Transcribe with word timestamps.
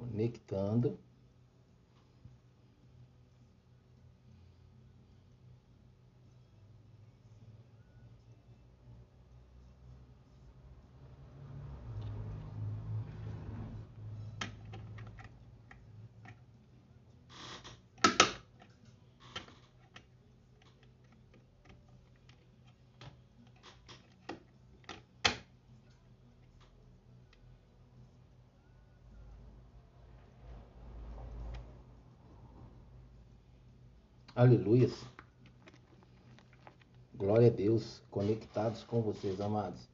Conectando. 0.00 0.98
Aleluias. 34.40 35.04
Glória 37.14 37.48
a 37.48 37.50
Deus, 37.50 38.00
conectados 38.10 38.82
com 38.82 39.02
vocês, 39.02 39.38
amados. 39.38 39.86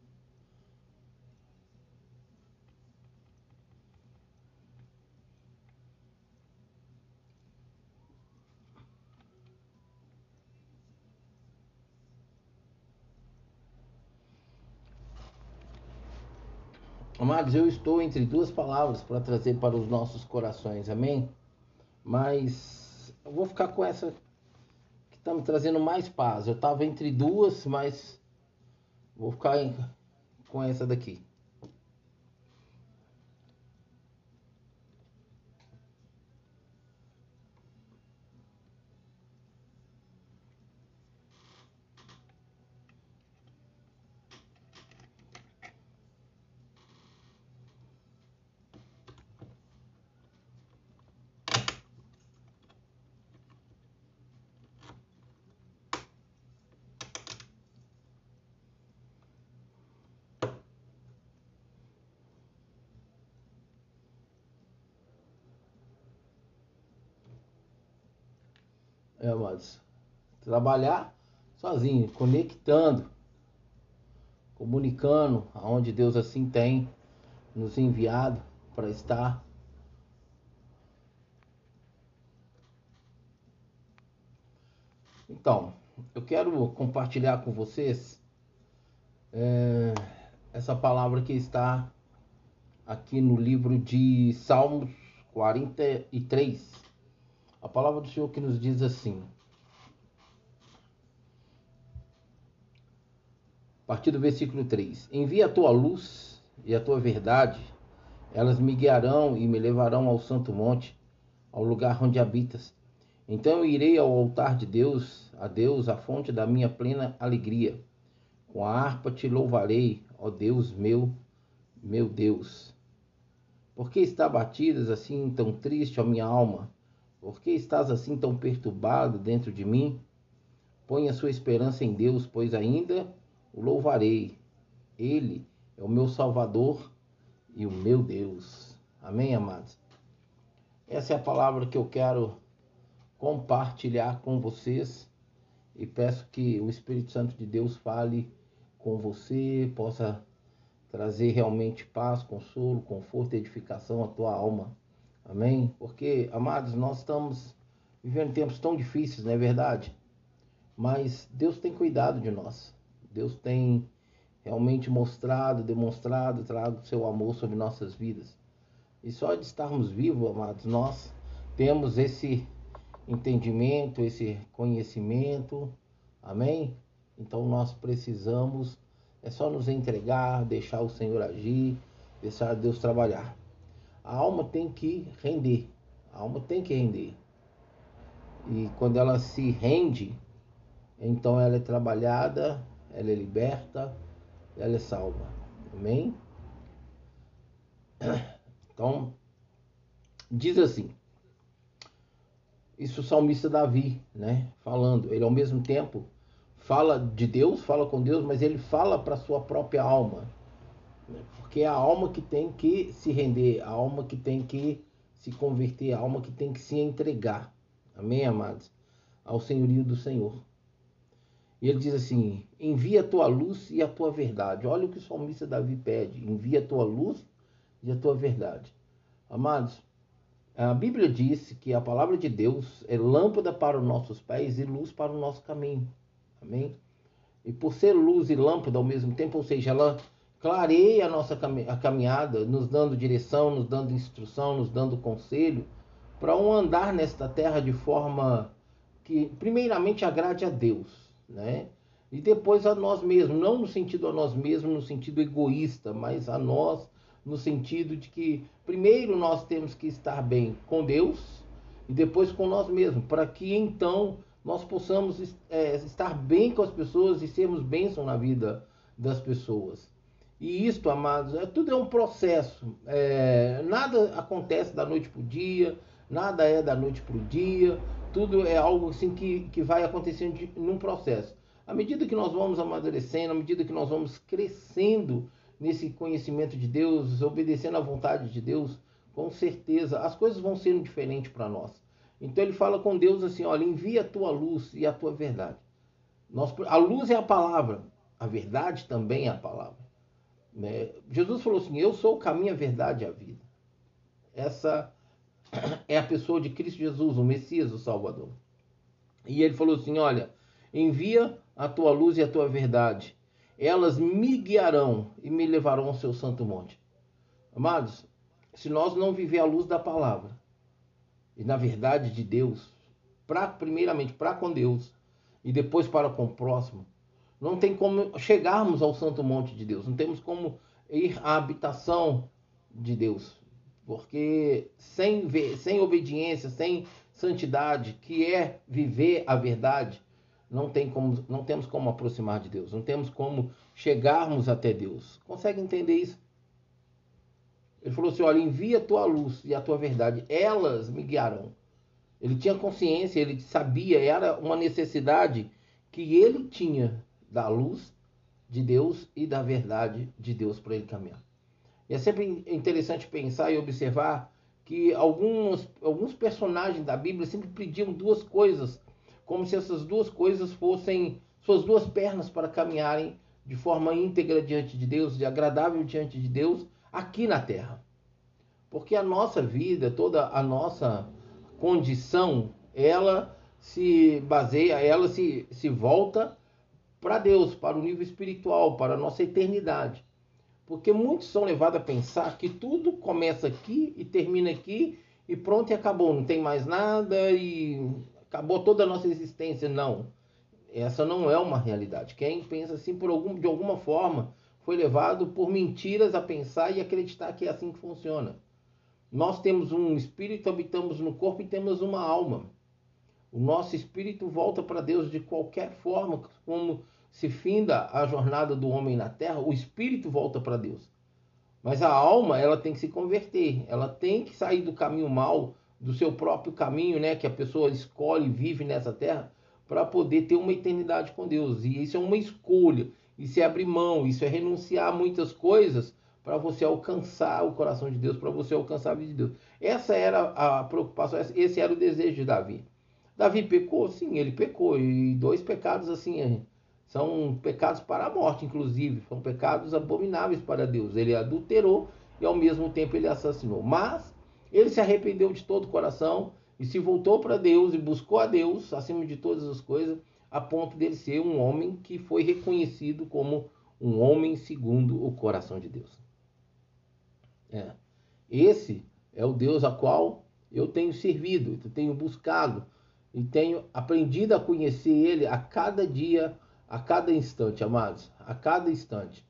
Amados, 17.19 17.52
eu 17.56 17.66
estou 17.66 18.00
entre 18.00 18.24
duas 18.24 18.52
palavras 18.52 19.02
para 19.02 19.20
trazer 19.20 19.58
para 19.58 19.74
os 19.74 19.88
nossos 19.88 20.22
corações, 20.22 20.88
amém? 20.88 21.28
Mas 22.05 23.12
eu 23.25 23.33
vou 23.33 23.44
ficar 23.44 23.66
com 23.66 23.84
essa 23.84 24.14
tá 25.27 25.34
me 25.34 25.42
trazendo 25.42 25.80
mais 25.80 26.08
paz. 26.08 26.46
Eu 26.46 26.58
tava 26.58 26.84
entre 26.84 27.10
duas, 27.10 27.66
mas 27.66 28.20
vou 29.16 29.32
ficar 29.32 29.56
com 30.48 30.62
essa 30.62 30.86
daqui. 30.86 31.20
Amados, 69.57 69.81
trabalhar 70.43 71.15
sozinho, 71.57 72.09
conectando, 72.09 73.11
comunicando 74.55 75.47
aonde 75.55 75.93
Deus 75.93 76.17
assim 76.17 76.49
tem 76.49 76.89
nos 77.55 77.79
enviado 77.79 78.41
para 78.75 78.91
estar. 78.91 79.43
Então, 85.29 85.73
eu 86.15 86.23
quero 86.23 86.69
compartilhar 86.71 87.39
com 87.39 87.50
vocês 87.50 88.21
é, 89.33 89.95
essa 90.53 90.77
palavra 90.77 91.22
que 91.22 91.33
está 91.33 91.91
aqui 92.87 93.21
no 93.21 93.37
livro 93.37 93.78
de 93.78 94.33
Salmos 94.34 94.91
43 95.33 96.87
a 97.66 97.69
palavra 97.69 98.00
do 98.00 98.09
Senhor 98.09 98.28
que 98.28 98.41
nos 98.41 98.61
diz 98.61 98.81
assim. 98.81 99.21
A 103.86 103.94
partir 103.94 104.10
do 104.10 104.19
versículo 104.19 104.64
3: 104.64 105.08
Envia 105.12 105.47
a 105.47 105.48
tua 105.48 105.70
luz 105.70 106.42
e 106.64 106.74
a 106.74 106.80
tua 106.80 106.98
verdade, 106.98 107.60
elas 108.34 108.58
me 108.58 108.74
guiarão 108.74 109.36
e 109.36 109.47
me 109.47 109.60
levarão 109.60 110.08
ao 110.08 110.19
santo 110.19 110.52
monte, 110.52 110.98
ao 111.52 111.62
lugar 111.62 112.02
onde 112.02 112.19
habitas. 112.19 112.74
Então 113.28 113.58
eu 113.58 113.64
irei 113.64 113.97
ao 113.97 114.10
altar 114.10 114.56
de 114.56 114.66
Deus, 114.66 115.32
a 115.38 115.47
Deus, 115.47 115.88
a 115.88 115.97
fonte 115.97 116.32
da 116.32 116.44
minha 116.48 116.69
plena 116.69 117.14
alegria. 117.20 117.80
Com 118.48 118.64
a 118.64 118.72
harpa 118.72 119.08
te 119.08 119.28
louvarei, 119.28 120.03
ó 120.18 120.30
Deus 120.30 120.72
meu, 120.72 121.12
meu 121.80 122.08
Deus. 122.08 122.74
Por 123.72 123.88
que 123.88 124.00
está 124.00 124.28
batidas 124.28 124.91
assim 124.91 125.30
tão 125.30 125.53
triste, 125.53 126.00
ó 126.00 126.04
minha 126.04 126.24
alma? 126.24 126.68
Por 127.20 127.41
que 127.41 127.53
estás 127.53 127.88
assim 127.88 128.16
tão 128.16 128.36
perturbado 128.36 129.16
dentro 129.16 129.53
de 129.53 129.64
mim? 129.64 130.00
Põe 130.88 131.08
a 131.08 131.12
sua 131.12 131.30
esperança 131.30 131.84
em 131.84 131.92
Deus, 131.92 132.26
pois 132.26 132.53
ainda 132.53 133.14
o 133.56 133.62
louvarei. 133.62 134.39
Ele 134.99 135.44
é 135.78 135.83
o 135.83 135.89
meu 135.89 136.06
Salvador 136.06 136.93
e 137.55 137.67
o 137.67 137.71
meu 137.71 138.03
Deus. 138.03 138.77
Amém, 139.03 139.34
amados? 139.34 139.78
Essa 140.87 141.15
é 141.15 141.17
a 141.17 141.21
palavra 141.21 141.66
que 141.66 141.77
eu 141.77 141.87
quero 141.87 142.37
compartilhar 143.19 144.21
com 144.21 144.39
vocês 144.39 145.11
e 145.75 145.87
peço 145.87 146.28
que 146.31 146.61
o 146.61 146.69
Espírito 146.69 147.11
Santo 147.11 147.34
de 147.34 147.47
Deus 147.47 147.77
fale 147.78 148.31
com 148.78 148.99
você, 148.99 149.72
possa 149.75 150.22
trazer 150.91 151.33
realmente 151.33 151.84
paz, 151.84 152.22
consolo, 152.22 152.83
conforto 152.83 153.34
e 153.34 153.39
edificação 153.39 154.05
à 154.05 154.09
tua 154.09 154.33
alma. 154.33 154.77
Amém? 155.25 155.75
Porque, 155.78 156.28
amados, 156.33 156.75
nós 156.75 156.99
estamos 156.99 157.55
vivendo 158.05 158.33
tempos 158.33 158.59
tão 158.59 158.77
difíceis, 158.77 159.25
não 159.25 159.33
é 159.33 159.37
verdade? 159.37 159.97
Mas 160.77 161.28
Deus 161.33 161.59
tem 161.59 161.75
cuidado 161.75 162.21
de 162.21 162.31
nós. 162.31 162.75
Deus 163.16 163.34
tem 163.34 163.88
realmente 164.44 164.91
mostrado, 164.91 165.62
demonstrado, 165.62 166.44
trago 166.44 166.84
seu 166.84 167.06
amor 167.06 167.34
sobre 167.34 167.56
nossas 167.56 167.94
vidas. 167.94 168.37
E 169.03 169.10
só 169.10 169.34
de 169.34 169.44
estarmos 169.44 169.91
vivos, 169.91 170.31
amados, 170.31 170.65
nós 170.65 171.12
temos 171.56 171.99
esse 171.99 172.47
entendimento, 173.09 174.03
esse 174.03 174.38
conhecimento. 174.53 175.72
Amém? 176.22 176.77
Então 177.19 177.49
nós 177.49 177.72
precisamos 177.72 178.78
é 179.22 179.31
só 179.31 179.50
nos 179.50 179.66
entregar, 179.69 180.44
deixar 180.44 180.83
o 180.83 180.88
Senhor 180.88 181.21
agir, 181.22 181.77
deixar 182.22 182.54
Deus 182.54 182.78
trabalhar 182.78 183.37
a 184.06 184.15
alma 184.15 184.44
tem 184.44 184.71
que 184.71 185.09
render. 185.21 185.69
A 186.15 186.21
alma 186.21 186.41
tem 186.41 186.62
que 186.62 186.72
render. 186.72 187.12
E 188.48 188.71
quando 188.78 188.98
ela 188.98 189.19
se 189.19 189.50
rende, 189.50 190.15
então 190.97 191.41
ela 191.41 191.56
é 191.56 191.59
trabalhada, 191.60 192.65
ela 192.97 193.11
é 193.11 193.15
liberta, 193.15 193.95
ela 194.57 194.75
é 194.75 194.79
salva. 194.79 195.29
Amém? 195.73 196.15
Então, 198.73 199.12
diz 200.31 200.59
assim. 200.59 200.91
Isso 202.79 203.03
o 203.03 203.05
salmista 203.05 203.51
Davi, 203.51 204.03
né? 204.15 204.51
Falando. 204.61 205.12
Ele 205.12 205.23
ao 205.23 205.31
mesmo 205.31 205.62
tempo 205.62 206.05
fala 206.57 206.99
de 206.99 207.27
Deus, 207.27 207.62
fala 207.62 207.87
com 207.87 208.03
Deus, 208.03 208.25
mas 208.25 208.41
ele 208.41 208.59
fala 208.59 208.99
para 208.99 209.17
sua 209.17 209.43
própria 209.43 209.83
alma. 209.83 210.25
Porque 211.39 211.61
é 211.61 211.67
a 211.67 211.73
alma 211.73 212.09
que 212.09 212.23
tem 212.23 212.51
que 212.51 212.93
se 212.95 213.13
render, 213.13 213.61
a 213.61 213.69
alma 213.69 214.05
que 214.05 214.17
tem 214.17 214.43
que 214.43 214.83
se 215.15 215.31
converter, 215.33 215.92
a 215.92 215.99
alma 215.99 216.22
que 216.22 216.33
tem 216.33 216.53
que 216.53 216.60
se 216.60 216.78
entregar. 216.78 217.54
Amém, 217.95 218.25
amados? 218.25 218.71
Ao 219.25 219.39
senhorio 219.39 219.84
do 219.84 219.97
Senhor. 219.97 220.34
E 221.60 221.68
ele 221.68 221.78
diz 221.78 221.94
assim: 221.94 222.44
envia 222.60 223.00
a 223.00 223.04
tua 223.04 223.26
luz 223.26 223.70
e 223.70 223.82
a 223.82 223.88
tua 223.88 224.10
verdade. 224.10 224.66
Olha 224.66 224.86
o 224.86 224.88
que 224.88 224.98
o 224.98 225.03
salmista 225.03 225.47
Davi 225.47 225.76
pede: 225.76 226.24
envia 226.24 226.60
a 226.60 226.66
tua 226.66 226.84
luz 226.84 227.24
e 227.82 227.91
a 227.91 227.97
tua 227.97 228.14
verdade. 228.14 228.74
Amados, 229.28 229.82
a 230.56 230.72
Bíblia 230.72 231.08
diz 231.08 231.53
que 231.60 231.74
a 231.74 231.80
palavra 231.80 232.16
de 232.16 232.28
Deus 232.28 232.84
é 232.88 232.97
lâmpada 232.97 233.53
para 233.53 233.78
os 233.78 233.84
nossos 233.84 234.20
pés 234.20 234.58
e 234.58 234.64
luz 234.64 234.91
para 234.92 235.12
o 235.12 235.18
nosso 235.18 235.42
caminho. 235.42 235.86
Amém? 236.41 236.76
E 237.44 237.53
por 237.53 237.74
ser 237.74 237.92
luz 237.92 238.30
e 238.30 238.34
lâmpada 238.34 238.78
ao 238.78 238.84
mesmo 238.84 239.14
tempo, 239.14 239.38
ou 239.38 239.44
seja, 239.44 239.70
ela 239.70 239.98
clareia 240.41 241.06
a 241.06 241.08
nossa 241.08 241.36
caminhada, 241.80 242.44
nos 242.44 242.68
dando 242.68 242.97
direção, 242.97 243.54
nos 243.54 243.66
dando 243.66 243.92
instrução, 243.92 244.58
nos 244.58 244.70
dando 244.70 244.97
conselho, 244.97 245.64
para 246.18 246.36
um 246.36 246.53
andar 246.53 246.92
nesta 246.92 247.28
terra 247.28 247.60
de 247.60 247.72
forma 247.72 248.50
que, 249.04 249.26
primeiramente, 249.38 250.04
agrade 250.04 250.44
a 250.44 250.50
Deus, 250.50 251.05
né? 251.28 251.69
E 252.11 252.21
depois 252.21 252.65
a 252.67 252.75
nós 252.75 253.03
mesmos, 253.03 253.39
não 253.39 253.59
no 253.59 253.67
sentido 253.67 254.07
a 254.09 254.13
nós 254.13 254.34
mesmos, 254.34 254.73
no 254.73 254.83
sentido 254.83 255.21
egoísta, 255.21 255.93
mas 255.93 256.28
a 256.28 256.38
nós 256.38 256.88
no 257.26 257.37
sentido 257.37 257.97
de 257.97 258.09
que 258.09 258.47
primeiro 258.64 259.17
nós 259.17 259.45
temos 259.45 259.75
que 259.75 259.88
estar 259.88 260.23
bem 260.23 260.57
com 260.67 260.85
Deus 260.85 261.45
e 261.88 261.93
depois 261.93 262.31
com 262.31 262.47
nós 262.47 262.69
mesmos, 262.69 263.05
para 263.07 263.26
que 263.26 263.55
então 263.55 264.19
nós 264.45 264.62
possamos 264.62 265.35
é, 265.50 265.75
estar 265.75 266.14
bem 266.14 266.52
com 266.52 266.62
as 266.62 266.71
pessoas 266.71 267.21
e 267.21 267.26
sermos 267.26 267.62
bênção 267.62 268.05
na 268.05 268.17
vida 268.17 268.64
das 268.97 269.21
pessoas. 269.21 269.90
E 270.40 270.67
isto, 270.67 270.88
amados, 270.88 271.35
é, 271.35 271.47
tudo 271.47 271.73
é 271.73 271.75
um 271.75 271.87
processo. 271.87 272.76
É, 272.87 273.62
nada 273.64 274.14
acontece 274.17 274.75
da 274.75 274.87
noite 274.87 275.09
para 275.09 275.21
o 275.21 275.25
dia, 275.25 275.76
nada 276.09 276.45
é 276.45 276.62
da 276.62 276.76
noite 276.76 277.02
para 277.02 277.17
o 277.17 277.21
dia, 277.21 277.81
tudo 278.16 278.47
é 278.47 278.57
algo 278.57 278.88
assim 278.88 279.14
que, 279.14 279.40
que 279.52 279.62
vai 279.62 279.85
acontecendo 279.85 280.38
de, 280.38 280.50
num 280.57 280.78
processo. 280.78 281.37
À 281.66 281.75
medida 281.75 282.07
que 282.07 282.14
nós 282.14 282.33
vamos 282.33 282.59
amadurecendo, 282.59 283.33
à 283.33 283.35
medida 283.35 283.62
que 283.62 283.75
nós 283.75 283.90
vamos 283.90 284.16
crescendo 284.16 285.30
nesse 285.61 285.90
conhecimento 285.90 286.57
de 286.57 286.66
Deus, 286.66 287.21
obedecendo 287.21 287.76
à 287.76 287.80
vontade 287.80 288.30
de 288.30 288.40
Deus, 288.40 288.78
com 289.12 289.30
certeza 289.30 289.99
as 289.99 290.14
coisas 290.14 290.40
vão 290.40 290.57
sendo 290.57 290.83
diferentes 290.83 291.30
para 291.30 291.47
nós. 291.47 291.78
Então 292.18 292.42
ele 292.42 292.54
fala 292.54 292.78
com 292.78 292.97
Deus 292.97 293.23
assim: 293.23 293.45
olha, 293.45 293.64
envia 293.64 294.00
a 294.00 294.04
tua 294.04 294.30
luz 294.30 294.73
e 294.73 294.87
a 294.87 294.95
tua 294.95 295.12
verdade. 295.12 295.59
Nós, 296.30 296.54
a 296.66 296.76
luz 296.78 297.11
é 297.11 297.16
a 297.16 297.23
palavra, 297.23 297.83
a 298.18 298.26
verdade 298.26 298.87
também 298.87 299.26
é 299.26 299.28
a 299.28 299.37
palavra. 299.37 299.85
Né? 300.54 300.88
Jesus 301.11 301.42
falou 301.42 301.59
assim: 301.59 301.76
Eu 301.76 301.92
sou 301.92 302.14
o 302.14 302.18
caminho, 302.18 302.54
a 302.54 302.57
verdade 302.57 303.04
e 303.04 303.07
a 303.07 303.11
vida. 303.11 303.45
Essa 304.35 304.90
é 305.88 305.99
a 305.99 306.02
pessoa 306.02 306.40
de 306.40 306.50
Cristo 306.50 306.78
Jesus, 306.78 307.16
o 307.16 307.25
Messias, 307.25 307.73
o 307.73 307.78
Salvador. 307.78 308.28
E 309.26 309.43
ele 309.43 309.54
falou 309.54 309.76
assim: 309.76 309.99
Olha, 309.99 310.31
envia 310.73 311.38
a 311.54 311.69
tua 311.69 311.90
luz 311.90 312.19
e 312.19 312.23
a 312.23 312.28
tua 312.28 312.49
verdade. 312.49 313.16
Elas 313.59 313.99
me 313.99 314.37
guiarão 314.37 315.12
e 315.23 315.31
me 315.31 315.47
levarão 315.47 315.87
ao 315.87 315.95
seu 315.95 316.12
santo 316.12 316.45
monte. 316.45 316.78
Amados, 317.54 318.07
se 318.54 318.69
nós 318.69 318.95
não 318.95 319.12
viver 319.12 319.38
a 319.38 319.45
luz 319.45 319.66
da 319.66 319.78
palavra 319.78 320.38
e 321.37 321.43
na 321.43 321.57
verdade 321.57 322.11
de 322.11 322.23
Deus, 322.23 322.73
pra, 323.26 323.47
primeiramente 323.47 324.12
para 324.12 324.35
com 324.35 324.52
Deus 324.52 324.92
e 325.42 325.52
depois 325.52 325.88
para 325.88 326.11
com 326.11 326.25
o 326.25 326.35
próximo, 326.35 326.87
não 327.40 327.57
tem 327.57 327.76
como 327.76 328.19
chegarmos 328.19 328.83
ao 328.83 328.95
santo 328.95 329.23
monte 329.23 329.54
de 329.54 329.64
Deus, 329.64 329.87
não 329.87 329.97
temos 329.97 330.21
como 330.21 330.59
ir 330.90 331.19
à 331.23 331.37
habitação 331.37 332.31
de 332.71 332.95
Deus, 332.95 333.40
porque 333.87 334.68
sem, 334.76 335.30
sem 335.56 335.80
obediência, 335.80 336.50
sem 336.50 336.87
santidade, 337.12 337.97
que 338.02 338.25
é 338.25 338.59
viver 338.68 339.23
a 339.26 339.37
verdade, 339.37 340.02
não, 340.50 340.68
tem 340.68 340.90
como, 340.90 341.25
não 341.28 341.44
temos 341.44 341.66
como 341.66 341.88
aproximar 341.88 342.40
de 342.40 342.49
Deus, 342.49 342.73
não 342.73 342.83
temos 342.83 343.09
como 343.09 343.50
chegarmos 343.75 344.49
até 344.49 344.73
Deus. 344.73 345.21
Consegue 345.26 345.61
entender 345.61 345.94
isso? 345.94 346.21
Ele 347.83 347.94
falou 347.94 348.11
assim: 348.11 348.23
olha, 348.23 348.38
envia 348.38 348.78
a 348.78 348.85
tua 348.85 349.04
luz 349.04 349.40
e 349.44 349.54
a 349.54 349.61
tua 349.61 349.78
verdade, 349.78 350.25
elas 350.28 350.90
me 350.90 351.02
guiarão. 351.02 351.52
Ele 352.21 352.35
tinha 352.35 352.54
consciência, 352.54 353.21
ele 353.21 353.40
sabia, 353.40 354.00
era 354.00 354.38
uma 354.38 354.56
necessidade 354.56 355.50
que 355.92 356.16
ele 356.16 356.44
tinha 356.49 357.04
da 357.30 357.49
luz 357.49 357.94
de 358.49 358.62
Deus 358.62 359.06
e 359.14 359.26
da 359.26 359.42
verdade 359.42 360.09
de 360.18 360.35
Deus 360.35 360.59
para 360.59 360.75
ele 360.75 360.87
caminhar. 360.87 361.25
E 361.88 361.94
é 361.94 361.99
sempre 361.99 362.44
interessante 362.47 363.06
pensar 363.06 363.50
e 363.52 363.59
observar 363.59 364.33
que 364.64 364.92
alguns, 364.92 365.68
alguns 365.80 366.12
personagens 366.12 366.85
da 366.85 366.97
Bíblia 366.97 367.26
sempre 367.26 367.49
pediam 367.49 367.92
duas 367.92 368.23
coisas, 368.23 368.80
como 369.25 369.47
se 369.47 369.54
essas 369.54 369.85
duas 369.85 370.11
coisas 370.11 370.52
fossem 370.52 371.21
suas 371.40 371.64
duas 371.64 371.87
pernas 371.87 372.28
para 372.28 372.49
caminharem 372.49 373.21
de 373.47 373.54
forma 373.54 373.94
íntegra 373.94 374.42
diante 374.42 374.76
de 374.76 374.85
Deus, 374.85 375.16
de 375.16 375.25
agradável 375.25 375.85
diante 375.85 376.21
de 376.21 376.28
Deus, 376.28 376.66
aqui 376.92 377.28
na 377.28 377.40
terra. 377.40 377.80
Porque 378.68 378.97
a 378.97 379.02
nossa 379.02 379.40
vida, 379.40 379.88
toda 379.88 380.28
a 380.28 380.42
nossa 380.42 381.09
condição, 381.59 382.50
ela 382.75 383.38
se 383.61 384.21
baseia, 384.21 384.80
ela 384.80 385.09
se, 385.09 385.47
se 385.50 385.68
volta 385.68 386.37
para 387.00 387.18
Deus, 387.18 387.54
para 387.54 387.76
o 387.76 387.82
nível 387.82 388.02
espiritual, 388.02 388.76
para 388.76 388.94
a 388.94 388.99
nossa 388.99 389.23
eternidade. 389.23 390.04
Porque 390.66 390.92
muitos 390.92 391.28
são 391.28 391.45
levados 391.45 391.80
a 391.80 391.85
pensar 391.85 392.37
que 392.37 392.49
tudo 392.49 392.92
começa 392.92 393.47
aqui 393.47 393.95
e 393.97 394.04
termina 394.04 394.50
aqui 394.50 394.99
e 395.28 395.37
pronto 395.37 395.71
e 395.71 395.75
acabou, 395.75 396.12
não 396.12 396.25
tem 396.25 396.40
mais 396.40 396.66
nada 396.66 397.30
e 397.30 397.88
acabou 398.23 398.62
toda 398.62 398.83
a 398.83 398.87
nossa 398.87 399.07
existência. 399.07 399.68
Não. 399.68 400.07
Essa 400.73 401.04
não 401.04 401.30
é 401.30 401.38
uma 401.38 401.59
realidade. 401.59 402.14
Quem 402.14 402.42
pensa 402.42 402.75
assim 402.75 402.95
por 402.97 403.11
algum, 403.11 403.35
de 403.38 403.47
alguma 403.47 403.76
forma 403.78 404.35
foi 404.62 404.76
levado 404.76 405.28
por 405.28 405.49
mentiras 405.49 406.14
a 406.14 406.21
pensar 406.21 406.76
e 406.76 406.80
acreditar 406.80 407.33
que 407.33 407.47
é 407.47 407.50
assim 407.50 407.71
que 407.71 407.78
funciona. 407.78 408.37
Nós 409.11 409.40
temos 409.40 409.71
um 409.71 409.95
espírito, 409.95 410.50
habitamos 410.50 410.99
no 410.99 411.14
corpo 411.14 411.40
e 411.40 411.47
temos 411.47 411.80
uma 411.80 412.00
alma. 412.00 412.50
O 413.33 413.38
nosso 413.38 413.76
espírito 413.76 414.28
volta 414.28 414.62
para 414.62 414.80
Deus 414.80 415.11
de 415.11 415.21
qualquer 415.21 415.71
forma, 415.71 416.23
como 416.45 416.83
se 417.16 417.30
finda 417.30 417.88
a 417.95 418.07
jornada 418.07 418.54
do 418.54 418.68
homem 418.68 418.95
na 418.95 419.09
terra, 419.09 419.40
o 419.40 419.50
espírito 419.50 420.11
volta 420.11 420.38
para 420.38 420.59
Deus. 420.59 420.87
Mas 421.62 421.80
a 421.80 421.88
alma, 421.88 422.38
ela 422.38 422.59
tem 422.59 422.75
que 422.75 422.78
se 422.78 422.88
converter, 422.88 423.64
ela 423.68 423.88
tem 423.88 424.23
que 424.23 424.37
sair 424.37 424.61
do 424.61 424.75
caminho 424.75 425.09
mal, 425.09 425.54
do 425.80 425.95
seu 425.95 426.12
próprio 426.12 426.52
caminho, 426.52 427.00
né, 427.00 427.16
que 427.16 427.26
a 427.26 427.30
pessoa 427.30 427.71
escolhe 427.71 428.26
e 428.26 428.30
vive 428.30 428.64
nessa 428.64 428.92
terra, 428.92 429.33
para 429.66 429.83
poder 429.83 430.26
ter 430.26 430.37
uma 430.37 430.52
eternidade 430.52 431.12
com 431.12 431.26
Deus. 431.26 431.64
E 431.64 431.83
isso 431.83 431.97
é 431.97 432.00
uma 432.00 432.18
escolha, 432.18 432.87
isso 433.18 433.40
é 433.40 433.45
abrir 433.45 433.64
mão, 433.64 434.07
isso 434.07 434.23
é 434.23 434.28
renunciar 434.28 434.88
a 434.88 434.95
muitas 434.95 435.33
coisas 435.33 435.95
para 436.23 436.37
você 436.37 436.66
alcançar 436.66 437.47
o 437.47 437.52
coração 437.52 437.90
de 437.90 437.97
Deus, 437.97 438.18
para 438.18 438.28
você 438.28 438.52
alcançar 438.52 438.90
a 438.90 438.95
vida 438.95 439.12
de 439.12 439.16
Deus. 439.16 439.33
Essa 439.59 439.97
era 439.97 440.21
a 440.33 440.64
preocupação, 440.64 441.18
esse 441.35 441.62
era 441.62 441.73
o 441.73 441.76
desejo 441.76 442.16
de 442.16 442.26
Davi. 442.26 442.62
Davi 443.16 443.42
pecou? 443.42 443.88
Sim, 443.88 444.18
ele 444.18 444.33
pecou. 444.33 444.78
E 444.78 445.14
dois 445.14 445.40
pecados 445.40 445.88
assim 445.88 446.45
são 446.87 447.38
pecados 447.42 447.80
para 447.80 448.06
a 448.06 448.14
morte, 448.14 448.44
inclusive. 448.44 449.02
São 449.09 449.21
pecados 449.21 449.75
abomináveis 449.75 450.40
para 450.40 450.66
Deus. 450.66 450.97
Ele 450.97 451.14
adulterou 451.14 451.88
e 452.21 452.25
ao 452.25 452.35
mesmo 452.35 452.71
tempo 452.71 452.97
ele 452.97 453.09
assassinou. 453.09 453.62
Mas 453.62 454.14
ele 454.52 454.71
se 454.71 454.80
arrependeu 454.80 455.33
de 455.33 455.44
todo 455.44 455.64
o 455.64 455.68
coração 455.68 456.33
e 456.59 456.64
se 456.64 456.78
voltou 456.78 457.21
para 457.21 457.37
Deus 457.37 457.75
e 457.75 457.78
buscou 457.78 458.18
a 458.18 458.26
Deus 458.26 458.73
acima 458.73 459.04
de 459.04 459.16
todas 459.16 459.44
as 459.44 459.61
coisas, 459.61 459.99
a 460.30 460.40
ponto 460.40 460.76
dele 460.76 460.97
ser 460.97 461.21
um 461.21 461.40
homem 461.40 461.76
que 461.76 461.99
foi 461.99 462.23
reconhecido 462.23 463.04
como 463.06 463.50
um 463.80 464.00
homem 464.00 464.37
segundo 464.37 465.04
o 465.04 465.12
coração 465.12 465.61
de 465.61 465.68
Deus. 465.68 466.00
É. 467.50 467.73
Esse 468.30 468.85
é 469.14 469.25
o 469.25 469.32
Deus 469.32 469.64
a 469.64 469.71
qual 469.71 470.25
eu 470.50 470.66
tenho 470.68 470.92
servido, 470.92 471.58
eu 471.64 471.70
tenho 471.70 471.94
buscado 471.94 472.64
e 473.12 473.22
tenho 473.22 473.64
aprendido 473.75 474.34
a 474.34 474.40
conhecer 474.40 474.90
Ele 474.90 475.26
a 475.26 475.37
cada 475.37 475.87
dia 475.87 476.38
a 476.68 476.78
cada 476.78 477.12
instante, 477.12 477.62
amados, 477.62 478.11
a 478.18 478.35
cada 478.35 478.70
instante. 478.70 479.25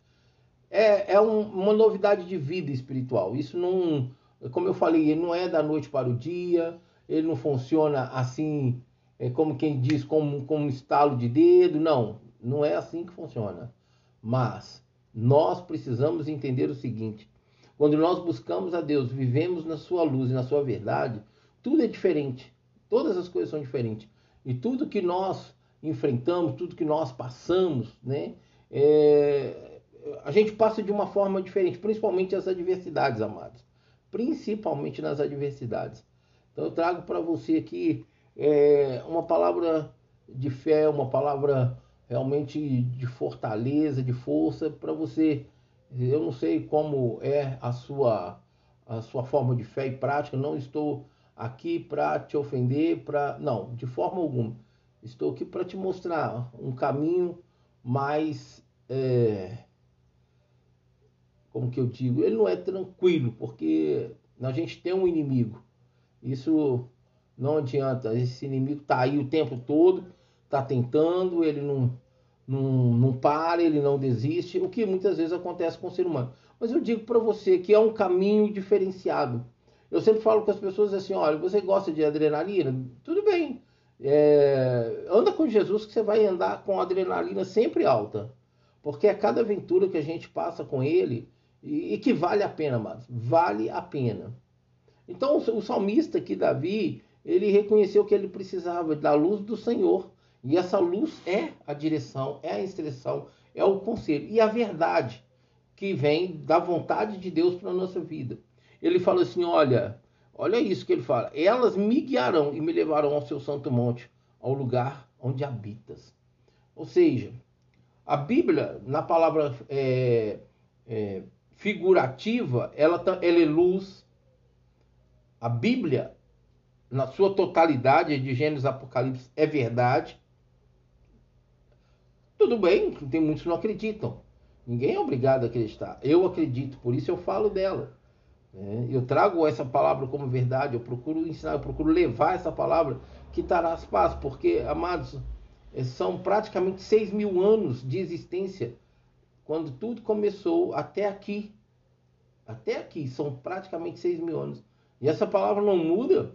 É, 0.70 1.14
é 1.14 1.20
um, 1.20 1.40
uma 1.40 1.72
novidade 1.72 2.26
de 2.26 2.36
vida 2.36 2.70
espiritual. 2.70 3.36
Isso 3.36 3.56
não, 3.56 4.10
como 4.50 4.66
eu 4.66 4.74
falei, 4.74 5.10
ele 5.10 5.20
não 5.20 5.34
é 5.34 5.48
da 5.48 5.62
noite 5.62 5.88
para 5.88 6.08
o 6.08 6.16
dia, 6.16 6.78
ele 7.08 7.26
não 7.26 7.36
funciona 7.36 8.08
assim, 8.08 8.82
é 9.18 9.30
como 9.30 9.56
quem 9.56 9.80
diz, 9.80 10.02
como, 10.04 10.44
como 10.44 10.64
um 10.64 10.68
estalo 10.68 11.16
de 11.16 11.28
dedo. 11.28 11.78
Não, 11.78 12.18
não 12.40 12.64
é 12.64 12.74
assim 12.74 13.04
que 13.04 13.12
funciona. 13.12 13.72
Mas 14.22 14.82
nós 15.14 15.60
precisamos 15.60 16.28
entender 16.28 16.68
o 16.68 16.74
seguinte: 16.74 17.28
quando 17.78 17.96
nós 17.96 18.18
buscamos 18.18 18.74
a 18.74 18.80
Deus, 18.80 19.10
vivemos 19.10 19.64
na 19.64 19.76
sua 19.76 20.02
luz 20.02 20.30
e 20.30 20.34
na 20.34 20.42
sua 20.42 20.62
verdade, 20.62 21.22
tudo 21.62 21.82
é 21.82 21.86
diferente. 21.86 22.52
Todas 22.88 23.16
as 23.16 23.28
coisas 23.28 23.50
são 23.50 23.60
diferentes. 23.60 24.08
E 24.44 24.54
tudo 24.54 24.86
que 24.86 25.02
nós 25.02 25.55
enfrentamos, 25.88 26.54
tudo 26.56 26.76
que 26.76 26.84
nós 26.84 27.12
passamos, 27.12 27.96
né? 28.02 28.34
É, 28.70 29.80
a 30.24 30.30
gente 30.30 30.52
passa 30.52 30.82
de 30.82 30.90
uma 30.92 31.06
forma 31.06 31.42
diferente, 31.42 31.78
principalmente 31.78 32.34
as 32.34 32.46
adversidades, 32.46 33.20
amados. 33.20 33.64
Principalmente 34.10 35.02
nas 35.02 35.20
adversidades. 35.20 36.04
Então 36.52 36.64
eu 36.64 36.70
trago 36.70 37.02
para 37.02 37.20
você 37.20 37.56
aqui 37.56 38.06
é, 38.36 39.02
uma 39.08 39.22
palavra 39.24 39.92
de 40.28 40.50
fé, 40.50 40.88
uma 40.88 41.08
palavra 41.08 41.76
realmente 42.08 42.82
de 42.82 43.06
fortaleza, 43.06 44.02
de 44.02 44.12
força 44.12 44.70
para 44.70 44.92
você. 44.92 45.46
Eu 45.96 46.20
não 46.20 46.32
sei 46.32 46.64
como 46.64 47.18
é 47.22 47.58
a 47.60 47.72
sua 47.72 48.40
a 48.86 49.02
sua 49.02 49.24
forma 49.24 49.56
de 49.56 49.64
fé 49.64 49.88
e 49.88 49.96
prática, 49.96 50.36
não 50.36 50.56
estou 50.56 51.06
aqui 51.34 51.78
para 51.78 52.20
te 52.20 52.36
ofender, 52.36 53.04
para 53.04 53.36
não, 53.38 53.74
de 53.74 53.84
forma 53.84 54.20
alguma. 54.20 54.56
Estou 55.06 55.30
aqui 55.30 55.44
para 55.44 55.64
te 55.64 55.76
mostrar 55.76 56.50
um 56.60 56.72
caminho 56.72 57.38
mais. 57.82 58.64
É, 58.88 59.58
como 61.52 61.70
que 61.70 61.78
eu 61.78 61.86
digo? 61.86 62.24
Ele 62.24 62.36
não 62.36 62.48
é 62.48 62.56
tranquilo, 62.56 63.32
porque 63.38 64.10
a 64.42 64.50
gente 64.50 64.82
tem 64.82 64.92
um 64.92 65.06
inimigo. 65.06 65.62
Isso 66.20 66.88
não 67.38 67.58
adianta. 67.58 68.14
Esse 68.18 68.46
inimigo 68.46 68.82
está 68.82 69.00
aí 69.00 69.16
o 69.16 69.28
tempo 69.28 69.56
todo, 69.64 70.12
está 70.44 70.60
tentando, 70.60 71.44
ele 71.44 71.60
não, 71.60 71.96
não, 72.46 72.92
não 72.94 73.12
para, 73.12 73.62
ele 73.62 73.80
não 73.80 73.98
desiste, 73.98 74.58
o 74.58 74.68
que 74.68 74.84
muitas 74.84 75.18
vezes 75.18 75.32
acontece 75.32 75.78
com 75.78 75.86
o 75.86 75.90
ser 75.92 76.04
humano. 76.04 76.32
Mas 76.58 76.72
eu 76.72 76.80
digo 76.80 77.04
para 77.04 77.18
você 77.18 77.58
que 77.58 77.72
é 77.72 77.78
um 77.78 77.92
caminho 77.92 78.52
diferenciado. 78.52 79.46
Eu 79.88 80.00
sempre 80.00 80.20
falo 80.20 80.42
com 80.42 80.50
as 80.50 80.58
pessoas 80.58 80.92
assim: 80.92 81.14
olha, 81.14 81.38
você 81.38 81.60
gosta 81.60 81.92
de 81.92 82.04
adrenalina? 82.04 82.84
Tudo 83.04 83.22
bem. 83.22 83.62
É, 84.00 85.06
anda 85.10 85.32
com 85.32 85.48
Jesus 85.48 85.86
que 85.86 85.92
você 85.92 86.02
vai 86.02 86.24
andar 86.26 86.64
com 86.64 86.80
adrenalina 86.80 87.44
sempre 87.44 87.84
alta. 87.84 88.32
Porque 88.82 89.06
é 89.06 89.14
cada 89.14 89.40
aventura 89.40 89.88
que 89.88 89.96
a 89.96 90.02
gente 90.02 90.28
passa 90.28 90.64
com 90.64 90.82
ele 90.82 91.28
e, 91.62 91.94
e 91.94 91.98
que 91.98 92.12
vale 92.12 92.42
a 92.42 92.48
pena, 92.48 92.78
mas 92.78 93.04
vale 93.08 93.68
a 93.68 93.82
pena. 93.82 94.34
Então 95.08 95.38
o, 95.38 95.56
o 95.56 95.62
salmista 95.62 96.18
aqui, 96.18 96.36
Davi, 96.36 97.02
ele 97.24 97.50
reconheceu 97.50 98.04
que 98.04 98.14
ele 98.14 98.28
precisava 98.28 98.94
da 98.94 99.12
luz 99.14 99.40
do 99.40 99.56
Senhor. 99.56 100.10
E 100.44 100.56
essa 100.56 100.78
luz 100.78 101.20
é 101.26 101.52
a 101.66 101.74
direção, 101.74 102.38
é 102.42 102.52
a 102.52 102.62
instrução, 102.62 103.26
é 103.54 103.64
o 103.64 103.80
conselho 103.80 104.28
e 104.28 104.40
a 104.40 104.46
verdade 104.46 105.24
que 105.74 105.92
vem 105.92 106.36
da 106.44 106.58
vontade 106.58 107.18
de 107.18 107.30
Deus 107.30 107.56
para 107.56 107.70
a 107.70 107.74
nossa 107.74 107.98
vida. 107.98 108.38
Ele 108.80 109.00
fala 109.00 109.22
assim: 109.22 109.42
olha, 109.42 110.00
olha 110.36 110.58
isso 110.58 110.86
que 110.86 110.92
ele 110.92 111.02
fala. 111.02 111.30
Elas 111.34 111.76
me 111.76 112.00
guiarão 112.00 112.54
e 112.54 112.60
me 112.60 112.72
levarão 112.72 113.14
ao 113.14 113.26
seu 113.26 113.40
santo 113.40 113.70
monte, 113.70 114.10
ao 114.40 114.52
lugar 114.52 115.08
onde 115.20 115.44
habitas. 115.44 116.14
Ou 116.74 116.84
seja, 116.84 117.32
a 118.04 118.16
Bíblia, 118.16 118.80
na 118.86 119.02
palavra 119.02 119.56
é, 119.68 120.38
é, 120.86 121.22
figurativa, 121.56 122.70
ela, 122.76 122.98
tá, 122.98 123.18
ela 123.22 123.42
é 123.42 123.44
luz. 123.44 124.06
A 125.40 125.48
Bíblia, 125.48 126.14
na 126.90 127.06
sua 127.06 127.34
totalidade, 127.34 128.18
de 128.18 128.34
Gênesis 128.34 128.64
Apocalipse, 128.64 129.30
é 129.34 129.46
verdade. 129.46 130.20
Tudo 132.38 132.58
bem, 132.58 132.92
tem 132.92 133.20
muitos 133.20 133.42
que 133.42 133.48
não 133.48 133.56
acreditam. 133.56 134.20
Ninguém 134.66 134.94
é 134.94 135.00
obrigado 135.00 135.44
a 135.44 135.46
acreditar. 135.46 135.98
Eu 136.02 136.26
acredito, 136.26 136.76
por 136.78 136.94
isso 136.94 137.10
eu 137.10 137.16
falo 137.16 137.48
dela. 137.48 137.95
É, 138.58 138.86
eu 138.90 139.04
trago 139.04 139.46
essa 139.46 139.64
palavra 139.64 140.06
como 140.06 140.26
verdade, 140.26 140.74
eu 140.74 140.80
procuro 140.80 141.26
ensinar, 141.28 141.52
eu 141.52 141.60
procuro 141.60 141.90
levar 141.90 142.34
essa 142.34 142.50
palavra 142.50 142.98
que 143.32 143.44
as 143.52 143.84
paz, 143.84 144.14
porque, 144.14 144.64
amados, 144.66 145.18
é, 145.74 145.84
são 145.84 146.18
praticamente 146.18 146.80
seis 146.80 147.12
mil 147.12 147.42
anos 147.42 147.86
de 147.86 147.98
existência 147.98 148.74
quando 149.44 149.70
tudo 149.70 150.00
começou 150.00 150.74
até 150.74 151.06
aqui. 151.06 151.54
Até 152.46 152.78
aqui, 152.78 153.08
são 153.08 153.36
praticamente 153.36 153.98
seis 153.98 154.18
mil 154.18 154.40
anos. 154.40 154.64
E 155.00 155.08
essa 155.08 155.26
palavra 155.26 155.62
não 155.62 155.76
muda, 155.76 156.34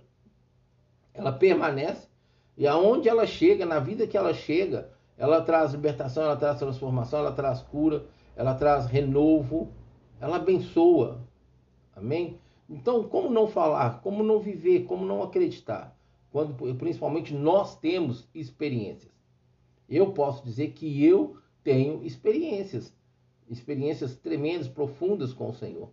ela 1.13 1.31
permanece. 1.31 2.07
E 2.55 2.67
aonde 2.67 3.09
ela 3.09 3.25
chega, 3.25 3.65
na 3.65 3.79
vida 3.79 4.05
que 4.05 4.15
ela 4.15 4.33
chega, 4.33 4.91
ela 5.17 5.41
traz 5.41 5.71
libertação, 5.71 6.23
ela 6.23 6.35
traz 6.35 6.59
transformação, 6.59 7.19
ela 7.19 7.31
traz 7.31 7.61
cura, 7.63 8.05
ela 8.35 8.53
traz 8.53 8.85
renovo, 8.85 9.71
ela 10.19 10.35
abençoa. 10.35 11.19
Amém? 12.01 12.39
Então, 12.67 13.03
como 13.03 13.29
não 13.29 13.47
falar, 13.47 14.01
como 14.01 14.23
não 14.23 14.39
viver, 14.39 14.85
como 14.85 15.05
não 15.05 15.21
acreditar? 15.21 15.95
Quando 16.31 16.55
principalmente 16.75 17.33
nós 17.33 17.77
temos 17.77 18.27
experiências. 18.33 19.11
Eu 19.87 20.11
posso 20.13 20.43
dizer 20.43 20.71
que 20.71 21.03
eu 21.03 21.37
tenho 21.63 22.03
experiências, 22.03 22.95
experiências 23.49 24.15
tremendas, 24.15 24.67
profundas 24.67 25.33
com 25.33 25.49
o 25.49 25.53
Senhor, 25.53 25.89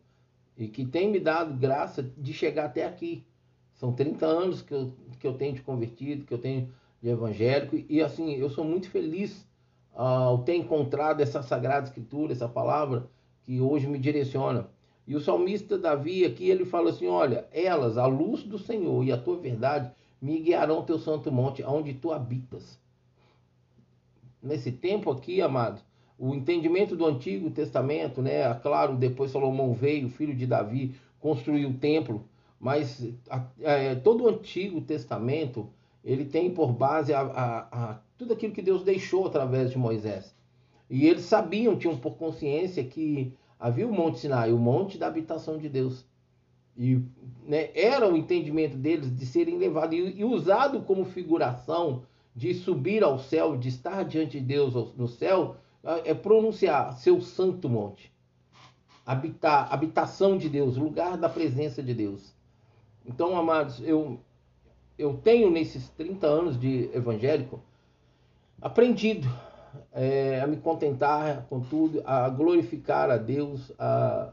e 0.57 0.69
que 0.69 0.87
tem 0.87 1.11
me 1.11 1.21
dado 1.21 1.59
graça 1.59 2.03
de 2.03 2.33
chegar 2.33 2.67
até 2.67 2.87
aqui. 2.87 3.27
São 3.75 3.93
30 3.93 4.25
anos 4.25 4.63
que 4.63 4.73
eu, 4.73 4.93
que 5.19 5.27
eu 5.27 5.35
tenho 5.35 5.55
de 5.55 5.63
convertido, 5.63 6.25
que 6.25 6.33
eu 6.33 6.39
tenho 6.39 6.73
de 7.03 7.09
evangélico, 7.09 7.77
e 7.89 8.01
assim, 8.01 8.35
eu 8.35 8.49
sou 8.49 8.65
muito 8.65 8.89
feliz 8.89 9.47
ao 9.93 10.39
ter 10.39 10.57
encontrado 10.57 11.21
essa 11.21 11.43
sagrada 11.43 11.87
escritura, 11.87 12.33
essa 12.33 12.49
palavra 12.49 13.11
que 13.43 13.61
hoje 13.61 13.87
me 13.87 13.99
direciona. 13.99 14.69
E 15.09 15.17
o 15.17 15.21
salmista 15.23 15.79
Davi 15.79 16.27
aqui, 16.27 16.51
ele 16.51 16.67
fala 16.67 16.91
assim, 16.91 17.07
olha, 17.07 17.47
elas, 17.51 17.97
a 17.97 18.05
luz 18.05 18.43
do 18.43 18.59
Senhor 18.59 19.03
e 19.03 19.11
a 19.11 19.17
tua 19.17 19.39
verdade, 19.39 19.91
me 20.21 20.39
guiarão 20.39 20.85
teu 20.85 20.99
santo 20.99 21.33
monte, 21.33 21.63
aonde 21.63 21.95
tu 21.95 22.13
habitas. 22.13 22.79
Nesse 24.43 24.71
tempo 24.71 25.11
aqui, 25.11 25.41
amados, 25.41 25.83
o 26.19 26.35
entendimento 26.35 26.95
do 26.95 27.07
Antigo 27.07 27.51
Testamento, 27.51 28.21
né? 28.21 28.53
Claro, 28.57 28.97
depois 28.97 29.31
Salomão 29.31 29.73
veio, 29.73 30.11
filho 30.11 30.35
de 30.35 30.47
Davi, 30.47 30.95
construiu 31.19 31.71
o 31.71 31.75
templo, 31.75 32.23
mas 32.61 33.09
é, 33.63 33.95
todo 33.95 34.25
o 34.25 34.29
Antigo 34.29 34.83
Testamento 34.83 35.71
ele 36.05 36.27
tem 36.27 36.51
por 36.51 36.71
base 36.71 37.15
a, 37.15 37.21
a, 37.21 37.59
a, 37.73 37.99
tudo 38.19 38.35
aquilo 38.35 38.53
que 38.53 38.61
Deus 38.61 38.83
deixou 38.83 39.27
através 39.27 39.71
de 39.71 39.79
Moisés. 39.79 40.37
E 40.91 41.07
eles 41.07 41.25
sabiam, 41.25 41.79
tinham 41.79 41.97
por 41.97 42.17
consciência 42.17 42.85
que 42.85 43.33
havia 43.59 43.87
o 43.87 43.93
Monte 43.93 44.21
Sinai, 44.21 44.53
o 44.53 44.59
monte 44.59 44.99
da 44.99 45.07
habitação 45.07 45.59
de 45.59 45.69
Deus. 45.69 46.07
E 46.77 47.01
né, 47.45 47.71
era 47.75 48.09
o 48.09 48.17
entendimento 48.17 48.77
deles 48.77 49.15
de 49.15 49.27
serem 49.27 49.59
levados 49.59 49.99
e, 49.99 50.21
e 50.21 50.25
usado 50.25 50.83
como 50.83 51.05
figuração 51.05 52.03
de 52.35 52.55
subir 52.55 53.03
ao 53.03 53.19
céu, 53.19 53.57
de 53.57 53.69
estar 53.69 54.05
diante 54.05 54.39
de 54.39 54.47
Deus 54.47 54.75
no 54.97 55.09
céu, 55.09 55.57
é 56.05 56.15
pronunciar 56.15 56.93
seu 56.93 57.21
santo 57.21 57.69
monte. 57.69 58.13
Habitar, 59.05 59.73
habitação 59.73 60.39
de 60.39 60.49
Deus, 60.49 60.77
lugar 60.77 61.17
da 61.17 61.29
presença 61.29 61.83
de 61.83 61.95
Deus. 61.95 62.33
Então, 63.05 63.37
amados, 63.37 63.81
eu 63.81 64.21
eu 64.99 65.15
tenho 65.15 65.49
nesses 65.49 65.89
30 65.91 66.27
anos 66.27 66.61
de 66.61 66.91
evangélico 66.93 67.63
aprendido 68.61 69.29
é, 69.93 70.41
a 70.41 70.47
me 70.47 70.57
contentar 70.57 71.47
com 71.49 71.61
tudo, 71.61 72.03
a 72.05 72.29
glorificar 72.29 73.11
a 73.11 73.17
Deus, 73.17 73.73
a, 73.79 74.33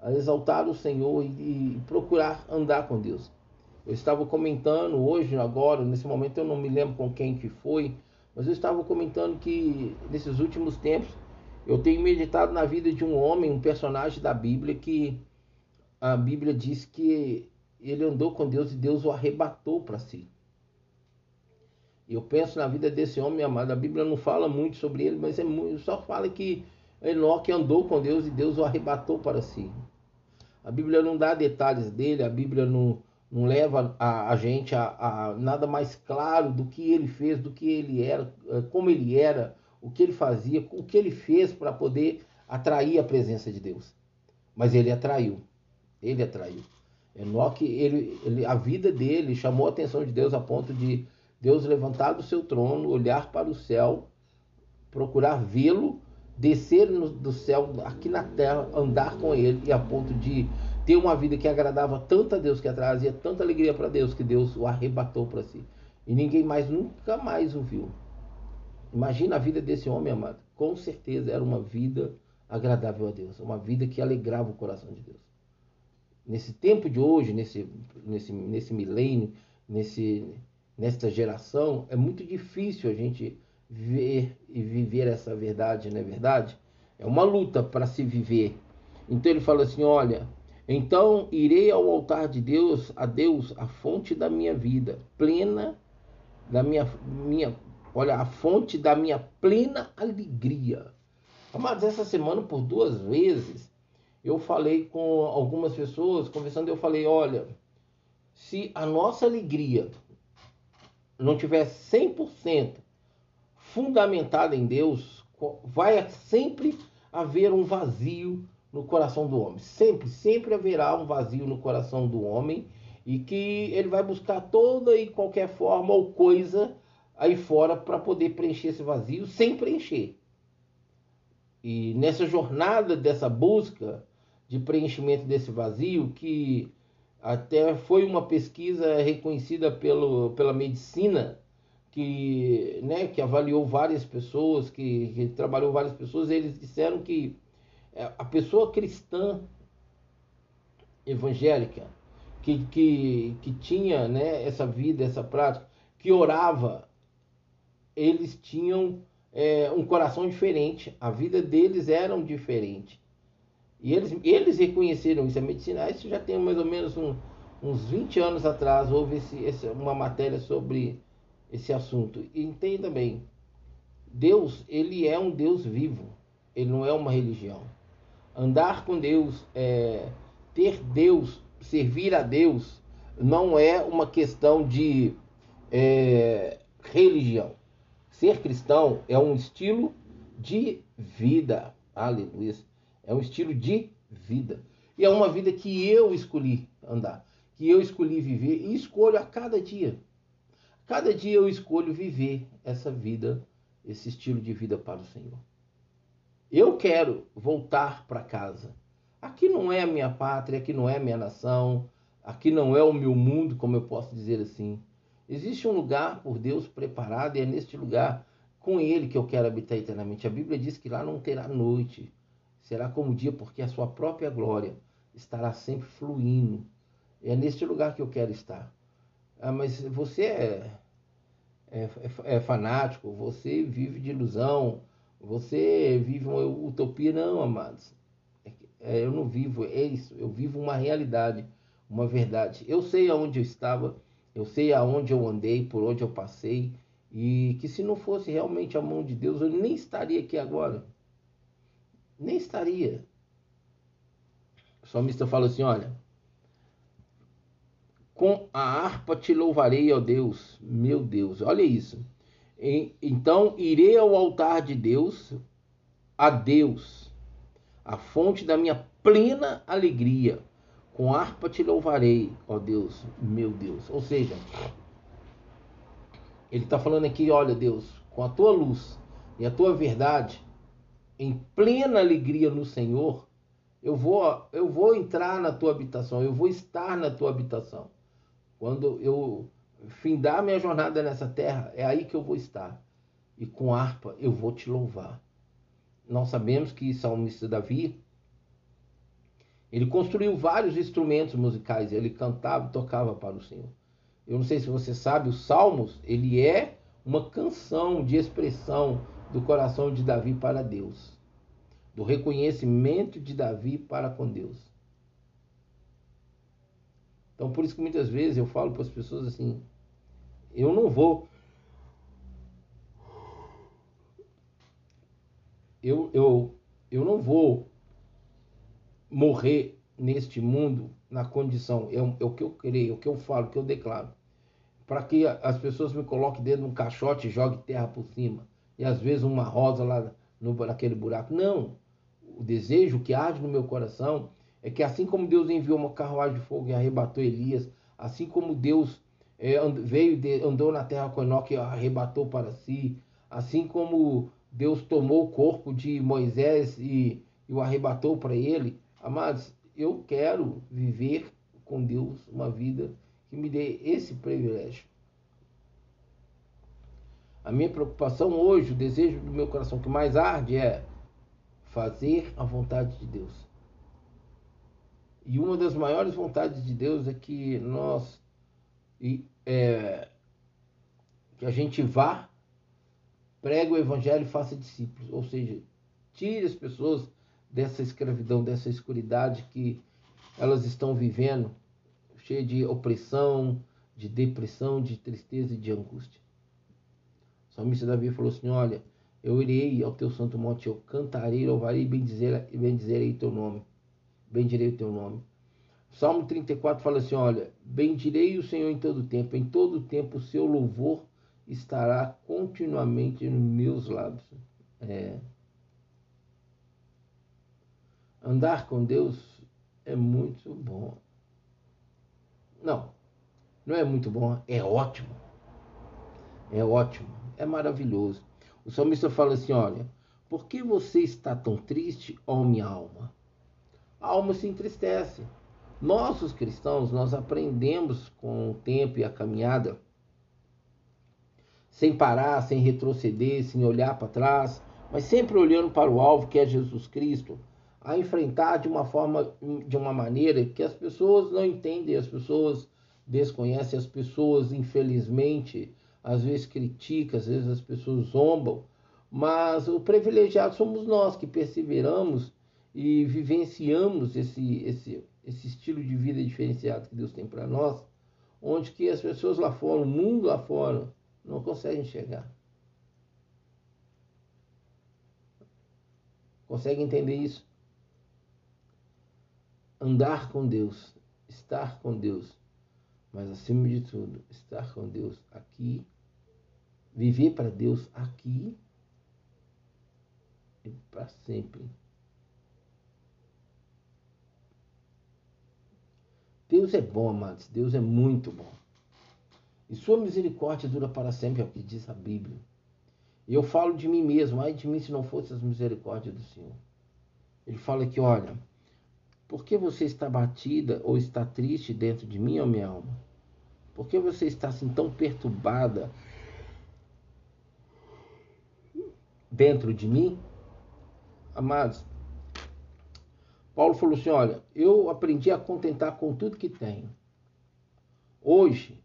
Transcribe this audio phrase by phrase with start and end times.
[0.00, 3.30] a exaltar o Senhor e, e, procurar andar com Deus.
[3.86, 7.94] Eu estava comentando hoje, agora, nesse momento eu não me lembro com quem que foi,
[8.34, 11.10] mas eu estava comentando que nesses últimos tempos
[11.66, 15.20] eu tenho meditado na vida de um homem, um personagem da Bíblia que
[16.00, 17.50] a Bíblia diz que
[17.80, 20.28] ele andou com Deus e Deus o arrebatou para si.
[22.08, 23.70] Eu penso na vida desse homem amado.
[23.70, 26.64] A Bíblia não fala muito sobre ele, mas é muito, só fala que
[27.02, 29.70] Enoque andou com Deus e Deus o arrebatou para si.
[30.62, 32.98] A Bíblia não dá detalhes dele, a Bíblia não,
[33.30, 37.50] não leva a, a gente a, a, nada mais claro do que ele fez, do
[37.50, 41.52] que ele era, eh, como ele era, o que ele fazia, o que ele fez
[41.52, 43.94] para poder atrair a presença de Deus.
[44.56, 45.40] Mas ele atraiu.
[46.02, 46.62] Ele atraiu.
[47.14, 51.06] Enoque, ele, ele, a vida dele chamou a atenção de Deus a ponto de
[51.44, 54.08] Deus levantar do seu trono, olhar para o céu,
[54.90, 56.00] procurar vê-lo,
[56.38, 60.48] descer no, do céu aqui na terra, andar com ele e a ponto de
[60.86, 64.24] ter uma vida que agradava tanto a Deus, que trazia tanta alegria para Deus, que
[64.24, 65.62] Deus o arrebatou para si.
[66.06, 67.90] E ninguém mais, nunca mais o viu.
[68.92, 70.38] Imagina a vida desse homem, amado.
[70.56, 72.14] Com certeza era uma vida
[72.48, 75.24] agradável a Deus, uma vida que alegrava o coração de Deus
[76.26, 77.68] nesse tempo de hoje, nesse,
[78.04, 79.32] nesse, nesse milênio,
[79.68, 80.24] nesse,
[80.76, 83.38] nesta geração, é muito difícil a gente
[83.68, 86.58] ver e viver essa verdade, não é verdade?
[86.98, 88.56] É uma luta para se viver.
[89.08, 90.28] Então ele fala assim: olha,
[90.68, 95.78] então irei ao altar de Deus, a Deus, a fonte da minha vida, plena
[96.50, 97.54] da minha, minha
[97.94, 100.92] olha, a fonte da minha plena alegria.
[101.52, 103.72] Amados, essa semana por duas vezes
[104.24, 107.46] eu falei com algumas pessoas, conversando, eu falei, olha,
[108.32, 109.90] se a nossa alegria
[111.24, 112.74] não tiver 100%
[113.56, 115.24] fundamentada em Deus,
[115.64, 116.78] vai sempre
[117.12, 119.58] haver um vazio no coração do homem.
[119.58, 122.66] Sempre, sempre haverá um vazio no coração do homem
[123.06, 126.76] e que ele vai buscar toda e qualquer forma ou coisa
[127.16, 130.16] aí fora para poder preencher esse vazio sem preencher.
[131.62, 134.04] E nessa jornada dessa busca
[134.48, 136.70] de preenchimento desse vazio, que
[137.24, 141.40] até foi uma pesquisa reconhecida pelo, pela medicina,
[141.90, 147.34] que, né, que avaliou várias pessoas, que, que trabalhou várias pessoas, eles disseram que
[147.94, 149.40] é, a pessoa cristã
[151.06, 151.86] evangélica
[152.42, 155.66] que, que, que tinha né, essa vida, essa prática,
[155.98, 156.86] que orava,
[157.96, 159.00] eles tinham
[159.32, 163.00] é, um coração diferente, a vida deles era diferente.
[163.84, 165.38] E eles, eles reconheceram isso.
[165.38, 167.14] A medicina, isso já tem mais ou menos um,
[167.62, 170.98] uns 20 anos atrás, houve esse, esse, uma matéria sobre
[171.52, 172.24] esse assunto.
[172.32, 173.22] E entenda bem,
[174.06, 176.06] Deus, ele é um Deus vivo,
[176.56, 177.60] ele não é uma religião.
[178.34, 180.08] Andar com Deus, é,
[180.54, 182.80] ter Deus, servir a Deus,
[183.18, 185.12] não é uma questão de
[185.70, 187.52] é, religião.
[188.10, 189.92] Ser cristão é um estilo
[190.38, 191.74] de vida.
[191.94, 192.54] Aleluia.
[193.06, 194.62] É um estilo de vida.
[194.96, 199.24] E é uma vida que eu escolhi andar, que eu escolhi viver e escolho a
[199.24, 199.98] cada dia.
[200.86, 203.46] Cada dia eu escolho viver essa vida,
[203.84, 205.38] esse estilo de vida para o Senhor.
[206.50, 208.74] Eu quero voltar para casa.
[209.20, 211.88] Aqui não é a minha pátria, aqui não é a minha nação,
[212.22, 214.80] aqui não é o meu mundo, como eu posso dizer assim.
[215.28, 218.26] Existe um lugar por Deus preparado e é neste lugar
[218.60, 220.26] com Ele que eu quero habitar eternamente.
[220.26, 222.12] A Bíblia diz que lá não terá noite,
[222.64, 224.74] será como dia, porque a sua própria glória
[225.14, 226.66] estará sempre fluindo.
[227.22, 228.74] É neste lugar que eu quero estar.
[229.40, 230.70] Ah, mas você é,
[231.70, 234.80] é, é, é fanático, você vive de ilusão,
[235.20, 237.12] você vive uma utopia.
[237.12, 237.94] Não, amados.
[238.80, 240.12] É, eu não vivo, é isso.
[240.18, 241.46] Eu vivo uma realidade,
[241.88, 242.64] uma verdade.
[242.66, 243.96] Eu sei aonde eu estava
[244.34, 246.72] eu sei aonde eu andei, por onde eu passei,
[247.12, 250.84] e que se não fosse realmente a mão de Deus, eu nem estaria aqui agora.
[252.18, 253.04] Nem estaria.
[254.82, 255.92] O salmista fala assim: olha,
[258.14, 261.42] com a harpa te louvarei, ó Deus, meu Deus.
[261.42, 262.04] Olha isso.
[263.02, 265.34] Então irei ao altar de Deus,
[266.16, 267.12] a Deus,
[267.84, 270.38] a fonte da minha plena alegria.
[270.94, 273.90] Com harpa te louvarei, ó Deus, meu Deus.
[273.90, 274.36] Ou seja,
[276.52, 278.96] ele está falando aqui, olha Deus, com a tua luz
[279.36, 280.40] e a tua verdade,
[281.18, 283.28] em plena alegria no Senhor,
[283.82, 287.90] eu vou, eu vou entrar na tua habitação, eu vou estar na tua habitação.
[288.58, 289.50] Quando eu
[289.88, 292.82] findar minha jornada nessa terra, é aí que eu vou estar.
[293.36, 295.20] E com harpa eu vou te louvar.
[296.08, 298.02] Nós sabemos que salmista Davi,
[299.70, 303.68] ele construiu vários instrumentos musicais, ele cantava e tocava para o Senhor.
[304.26, 309.42] Eu não sei se você sabe, os Salmos, ele é uma canção de expressão do
[309.42, 311.18] coração de Davi para Deus,
[311.92, 314.56] do reconhecimento de Davi para com Deus.
[317.34, 319.60] Então, por isso que muitas vezes eu falo para as pessoas assim:
[320.54, 321.28] eu não vou.
[325.82, 326.54] Eu, eu,
[326.88, 327.68] eu não vou
[329.10, 333.16] morrer neste mundo na condição, é, é, o que eu creio, é o que eu
[333.16, 334.08] falo, é o que eu declaro,
[334.86, 338.48] para que as pessoas me coloquem dentro de um caixote e joguem terra por cima,
[338.78, 341.34] e às vezes uma rosa lá no, naquele buraco.
[341.34, 341.76] Não!
[342.36, 344.30] O desejo que arde no meu coração
[344.62, 348.54] é que assim como Deus enviou uma carruagem de fogo e arrebatou Elias, assim como
[348.54, 349.00] Deus
[349.38, 352.96] é, veio, de, andou na terra com Enoque e arrebatou para si,
[353.30, 359.52] assim como Deus tomou o corpo de Moisés e, e o arrebatou para ele, Amados,
[359.76, 361.30] eu quero viver
[361.62, 362.90] com Deus uma vida
[363.28, 364.86] que me dê esse privilégio.
[367.44, 370.82] A minha preocupação hoje, o desejo do meu coração que mais arde é
[371.66, 373.32] fazer a vontade de Deus.
[375.26, 378.18] E uma das maiores vontades de Deus é que nós
[379.44, 380.08] é,
[381.36, 382.28] que a gente vá,
[383.42, 385.60] pregue o evangelho e faça discípulos, ou seja,
[386.14, 387.06] tire as pessoas
[387.50, 389.82] dessa escravidão, dessa escuridade que
[390.38, 391.50] elas estão vivendo,
[392.18, 393.62] cheia de opressão,
[393.94, 396.23] de depressão, de tristeza e de angústia.
[397.54, 398.82] O salmista Davi falou assim: Olha,
[399.22, 403.62] eu irei ao teu santo monte, eu cantarei, louvarei e bendizer, bendizerei teu nome.
[404.28, 405.22] Bendirei o teu nome.
[405.92, 410.20] Salmo 34 fala assim: Olha, bendirei o Senhor em todo tempo, em todo tempo o
[410.20, 411.04] seu louvor
[411.46, 414.24] estará continuamente nos meus lábios.
[414.80, 415.16] É,
[418.20, 419.42] Andar com Deus
[419.84, 420.96] é muito bom.
[422.62, 422.90] Não,
[423.66, 425.14] não é muito bom, é ótimo.
[426.50, 428.22] É ótimo, é maravilhoso.
[428.64, 429.86] O salmista fala assim: olha,
[430.28, 433.12] por que você está tão triste, ó minha alma?
[434.00, 435.22] A alma se entristece.
[435.80, 439.78] Nós, os cristãos, nós aprendemos com o tempo e a caminhada,
[441.68, 446.38] sem parar, sem retroceder, sem olhar para trás, mas sempre olhando para o alvo que
[446.38, 447.38] é Jesus Cristo,
[447.80, 449.34] a enfrentar de uma forma,
[449.66, 452.68] de uma maneira que as pessoas não entendem, as pessoas
[453.06, 458.64] desconhecem, as pessoas, infelizmente, às vezes criticam, às vezes as pessoas zombam,
[459.10, 462.30] mas o privilegiado somos nós que perseveramos
[462.74, 467.82] e vivenciamos esse, esse, esse estilo de vida diferenciado que Deus tem para nós,
[468.42, 470.92] onde que as pessoas lá fora, o mundo lá fora,
[471.24, 472.30] não conseguem chegar.
[476.46, 477.48] Consegue entender isso?
[479.80, 480.94] Andar com Deus,
[481.28, 482.36] estar com Deus,
[483.12, 485.86] mas acima de tudo, estar com Deus aqui,
[486.94, 488.56] viver para Deus aqui
[490.64, 491.68] e para sempre.
[496.48, 497.48] Deus é bom, amados.
[497.48, 498.52] Deus é muito bom.
[499.68, 502.36] E sua misericórdia dura para sempre, é o que diz a Bíblia.
[503.26, 506.22] E eu falo de mim mesmo, ai de mim se não fosse as misericórdias do
[506.22, 506.52] Senhor.
[507.46, 508.38] Ele fala que, olha,
[509.26, 512.96] por que você está batida ou está triste dentro de mim, ó minha alma?
[513.74, 515.90] Por que você está assim tão perturbada
[519.34, 520.18] dentro de mim?
[521.34, 521.84] Amados,
[523.54, 526.88] Paulo falou assim: olha, eu aprendi a contentar com tudo que tenho.
[528.22, 528.82] Hoje,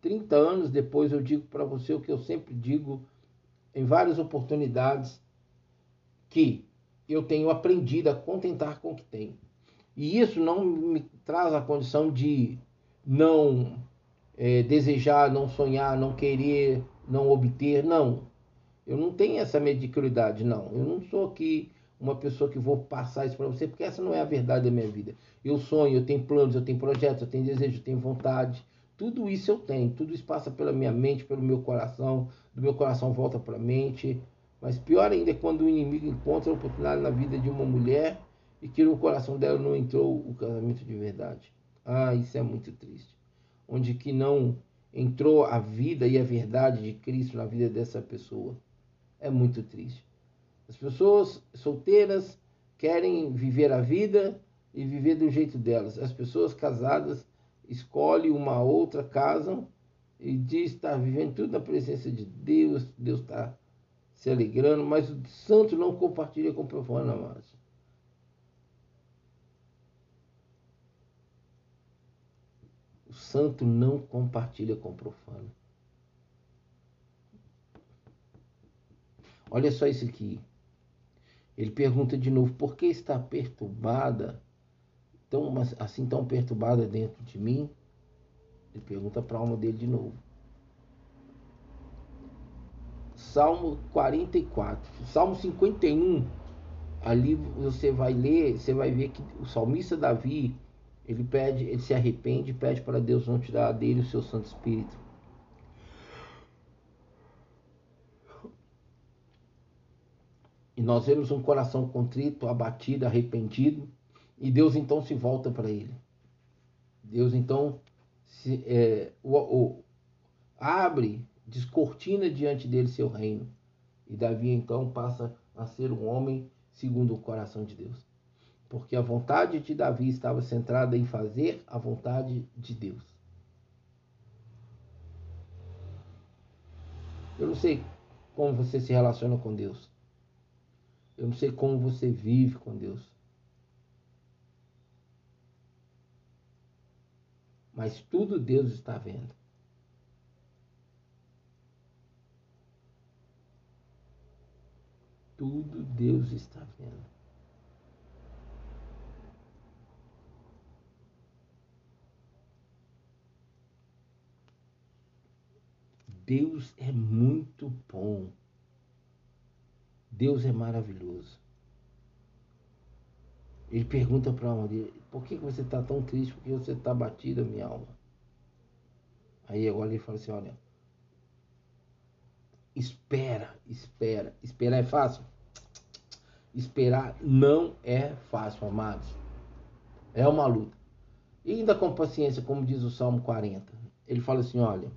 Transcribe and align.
30 0.00 0.36
anos 0.36 0.70
depois, 0.70 1.12
eu 1.12 1.20
digo 1.20 1.46
para 1.46 1.64
você 1.64 1.92
o 1.94 2.00
que 2.00 2.12
eu 2.12 2.18
sempre 2.18 2.54
digo 2.54 3.02
em 3.74 3.84
várias 3.84 4.18
oportunidades: 4.18 5.20
que 6.28 6.64
eu 7.08 7.22
tenho 7.22 7.50
aprendido 7.50 8.10
a 8.10 8.14
contentar 8.14 8.80
com 8.80 8.92
o 8.92 8.94
que 8.94 9.04
tenho. 9.04 9.38
E 9.96 10.20
isso 10.20 10.38
não 10.40 10.64
me 10.64 11.00
traz 11.24 11.54
a 11.54 11.60
condição 11.60 12.10
de 12.10 12.58
não 13.04 13.78
é, 14.36 14.62
desejar, 14.62 15.32
não 15.32 15.48
sonhar, 15.48 15.96
não 15.96 16.14
querer, 16.14 16.84
não 17.08 17.30
obter. 17.30 17.82
Não. 17.82 18.24
Eu 18.86 18.96
não 18.96 19.12
tenho 19.12 19.38
essa 19.38 19.58
mediocridade, 19.58 20.44
não. 20.44 20.70
Eu 20.72 20.84
não 20.84 21.00
sou 21.00 21.26
aqui 21.26 21.72
uma 21.98 22.14
pessoa 22.14 22.48
que 22.48 22.58
vou 22.58 22.78
passar 22.78 23.26
isso 23.26 23.36
para 23.36 23.48
você, 23.48 23.66
porque 23.66 23.82
essa 23.82 24.02
não 24.02 24.14
é 24.14 24.20
a 24.20 24.24
verdade 24.24 24.66
da 24.66 24.70
minha 24.70 24.88
vida. 24.88 25.14
Eu 25.44 25.58
sonho, 25.58 25.96
eu 25.96 26.04
tenho 26.04 26.22
planos, 26.22 26.54
eu 26.54 26.62
tenho 26.62 26.78
projetos, 26.78 27.22
eu 27.22 27.28
tenho 27.28 27.44
desejos, 27.44 27.78
eu 27.78 27.84
tenho 27.84 27.98
vontade. 27.98 28.64
Tudo 28.96 29.28
isso 29.28 29.50
eu 29.50 29.58
tenho, 29.58 29.90
tudo 29.90 30.14
isso 30.14 30.24
passa 30.24 30.50
pela 30.50 30.72
minha 30.72 30.92
mente, 30.92 31.24
pelo 31.24 31.42
meu 31.42 31.60
coração, 31.62 32.28
do 32.54 32.62
meu 32.62 32.74
coração 32.74 33.12
volta 33.12 33.38
para 33.38 33.56
a 33.56 33.58
mente. 33.58 34.20
Mas 34.60 34.78
pior 34.78 35.10
ainda 35.10 35.30
é 35.30 35.34
quando 35.34 35.62
o 35.62 35.68
inimigo 35.68 36.06
encontra 36.06 36.50
a 36.50 36.54
oportunidade 36.54 37.02
na 37.02 37.10
vida 37.10 37.38
de 37.38 37.50
uma 37.50 37.64
mulher 37.64 38.20
e 38.62 38.68
que 38.68 38.84
no 38.84 38.96
coração 38.96 39.36
dela 39.36 39.58
não 39.58 39.74
entrou 39.76 40.16
o 40.16 40.34
casamento 40.34 40.84
de 40.84 40.94
verdade. 40.94 41.52
Ah, 41.84 42.14
isso 42.14 42.38
é 42.38 42.42
muito 42.42 42.72
triste. 42.72 43.14
Onde 43.68 43.94
que 43.94 44.12
não 44.12 44.56
entrou 44.92 45.44
a 45.44 45.58
vida 45.58 46.06
e 46.06 46.18
a 46.18 46.24
verdade 46.24 46.82
de 46.82 46.94
Cristo 46.94 47.36
na 47.36 47.44
vida 47.44 47.68
dessa 47.68 48.00
pessoa. 48.00 48.56
É 49.20 49.30
muito 49.30 49.62
triste. 49.62 50.04
As 50.68 50.76
pessoas 50.76 51.42
solteiras 51.54 52.38
querem 52.76 53.32
viver 53.32 53.72
a 53.72 53.80
vida 53.80 54.40
e 54.74 54.84
viver 54.84 55.14
do 55.14 55.30
jeito 55.30 55.56
delas. 55.56 55.98
As 55.98 56.12
pessoas 56.12 56.52
casadas 56.52 57.26
escolhem 57.68 58.30
uma 58.30 58.60
outra, 58.62 59.02
casam 59.02 59.68
e 60.18 60.36
diz 60.36 60.72
estar 60.72 60.96
vivendo 60.96 61.34
tudo 61.34 61.52
na 61.52 61.60
presença 61.60 62.10
de 62.10 62.24
Deus, 62.24 62.86
Deus 62.96 63.20
está 63.20 63.56
se 64.14 64.30
alegrando, 64.30 64.84
mas 64.84 65.10
o 65.10 65.22
santo 65.26 65.76
não 65.76 65.94
compartilha 65.94 66.52
com 66.52 66.62
o 66.62 66.66
profano, 66.66 67.12
amados. 67.12 67.54
O 73.06 73.12
santo 73.12 73.64
não 73.64 73.98
compartilha 73.98 74.74
com 74.76 74.90
o 74.90 74.94
profano. 74.94 75.50
Olha 79.50 79.70
só 79.70 79.86
isso 79.86 80.04
aqui. 80.04 80.40
Ele 81.56 81.70
pergunta 81.70 82.18
de 82.18 82.30
novo: 82.30 82.52
por 82.54 82.76
que 82.76 82.86
está 82.86 83.18
perturbada, 83.18 84.42
tão, 85.30 85.54
assim 85.78 86.06
tão 86.06 86.24
perturbada 86.24 86.86
dentro 86.86 87.22
de 87.24 87.38
mim? 87.38 87.70
Ele 88.74 88.84
pergunta 88.84 89.22
para 89.22 89.38
a 89.38 89.40
alma 89.40 89.56
dele 89.56 89.78
de 89.78 89.86
novo. 89.86 90.12
Salmo 93.14 93.78
44, 93.92 94.90
Salmo 95.06 95.34
51. 95.34 96.26
Ali 97.02 97.34
você 97.34 97.92
vai 97.92 98.12
ler, 98.12 98.58
você 98.58 98.74
vai 98.74 98.90
ver 98.90 99.10
que 99.10 99.22
o 99.40 99.46
salmista 99.46 99.96
Davi, 99.96 100.56
ele 101.06 101.22
pede, 101.22 101.64
ele 101.64 101.80
se 101.80 101.94
arrepende, 101.94 102.52
pede 102.52 102.80
para 102.82 103.00
Deus 103.00 103.28
não 103.28 103.38
tirar 103.38 103.72
dele 103.72 104.00
o 104.00 104.04
seu 104.04 104.20
Santo 104.20 104.46
Espírito. 104.46 105.05
Nós 110.86 111.04
vemos 111.04 111.32
um 111.32 111.42
coração 111.42 111.88
contrito, 111.88 112.46
abatido, 112.46 113.06
arrependido, 113.06 113.88
e 114.38 114.52
Deus 114.52 114.76
então 114.76 115.02
se 115.02 115.14
volta 115.14 115.50
para 115.50 115.68
ele. 115.68 115.92
Deus 117.02 117.34
então 117.34 117.80
se, 118.24 118.62
é, 118.64 119.10
o, 119.20 119.36
o, 119.36 119.84
abre, 120.56 121.26
descortina 121.44 122.30
diante 122.30 122.68
dele 122.68 122.86
seu 122.86 123.08
reino. 123.08 123.48
E 124.06 124.16
Davi 124.16 124.48
então 124.48 124.88
passa 124.88 125.34
a 125.56 125.66
ser 125.66 125.90
um 125.90 126.06
homem 126.06 126.48
segundo 126.72 127.14
o 127.14 127.18
coração 127.18 127.64
de 127.64 127.74
Deus. 127.74 128.06
Porque 128.68 128.94
a 128.94 129.00
vontade 129.00 129.58
de 129.58 129.74
Davi 129.74 130.08
estava 130.08 130.40
centrada 130.40 130.96
em 130.96 131.04
fazer 131.04 131.64
a 131.66 131.78
vontade 131.78 132.48
de 132.56 132.74
Deus. 132.74 133.02
Eu 137.40 137.48
não 137.48 137.56
sei 137.56 137.82
como 138.36 138.52
você 138.52 138.78
se 138.78 138.92
relaciona 138.92 139.36
com 139.36 139.52
Deus. 139.52 139.95
Eu 141.16 141.26
não 141.26 141.34
sei 141.34 141.50
como 141.50 141.78
você 141.78 142.10
vive 142.10 142.58
com 142.58 142.76
Deus. 142.76 143.14
Mas 147.72 148.00
tudo 148.00 148.38
Deus 148.38 148.72
está 148.72 148.98
vendo. 148.98 149.34
Tudo 155.36 155.82
Deus 155.82 156.32
está 156.32 156.66
vendo. 156.78 157.04
Deus 166.26 166.74
é 166.76 166.90
muito 166.90 167.68
bom. 167.88 168.32
Deus 170.16 170.44
é 170.44 170.52
maravilhoso. 170.52 171.38
Ele 173.70 173.84
pergunta 173.84 174.32
para 174.32 174.48
a 174.48 174.52
alma 174.52 174.66
dele: 174.66 174.92
Por 175.10 175.22
que 175.24 175.36
você 175.36 175.60
está 175.62 175.82
tão 175.82 176.02
triste? 176.02 176.32
Por 176.34 176.42
que 176.42 176.50
você 176.52 176.72
está 176.72 176.94
batida, 176.94 177.44
minha 177.44 177.66
alma? 177.66 177.86
Aí 179.48 179.68
agora 179.68 179.90
ele 179.90 179.98
fala 179.98 180.18
assim: 180.18 180.32
Olha, 180.32 180.56
espera, 182.74 183.54
espera. 183.66 184.34
Esperar 184.42 184.78
é 184.78 184.84
fácil? 184.84 185.22
Esperar 186.54 187.14
não 187.20 187.74
é 187.84 188.14
fácil, 188.30 188.66
amados. 188.66 189.06
É 190.14 190.26
uma 190.26 190.46
luta. 190.46 190.76
E 191.44 191.52
ainda 191.52 191.74
com 191.74 191.94
paciência, 191.94 192.42
como 192.42 192.64
diz 192.64 192.82
o 192.82 192.90
Salmo 192.90 193.20
40. 193.20 193.72
Ele 194.08 194.20
fala 194.20 194.40
assim: 194.40 194.58
olha, 194.58 194.90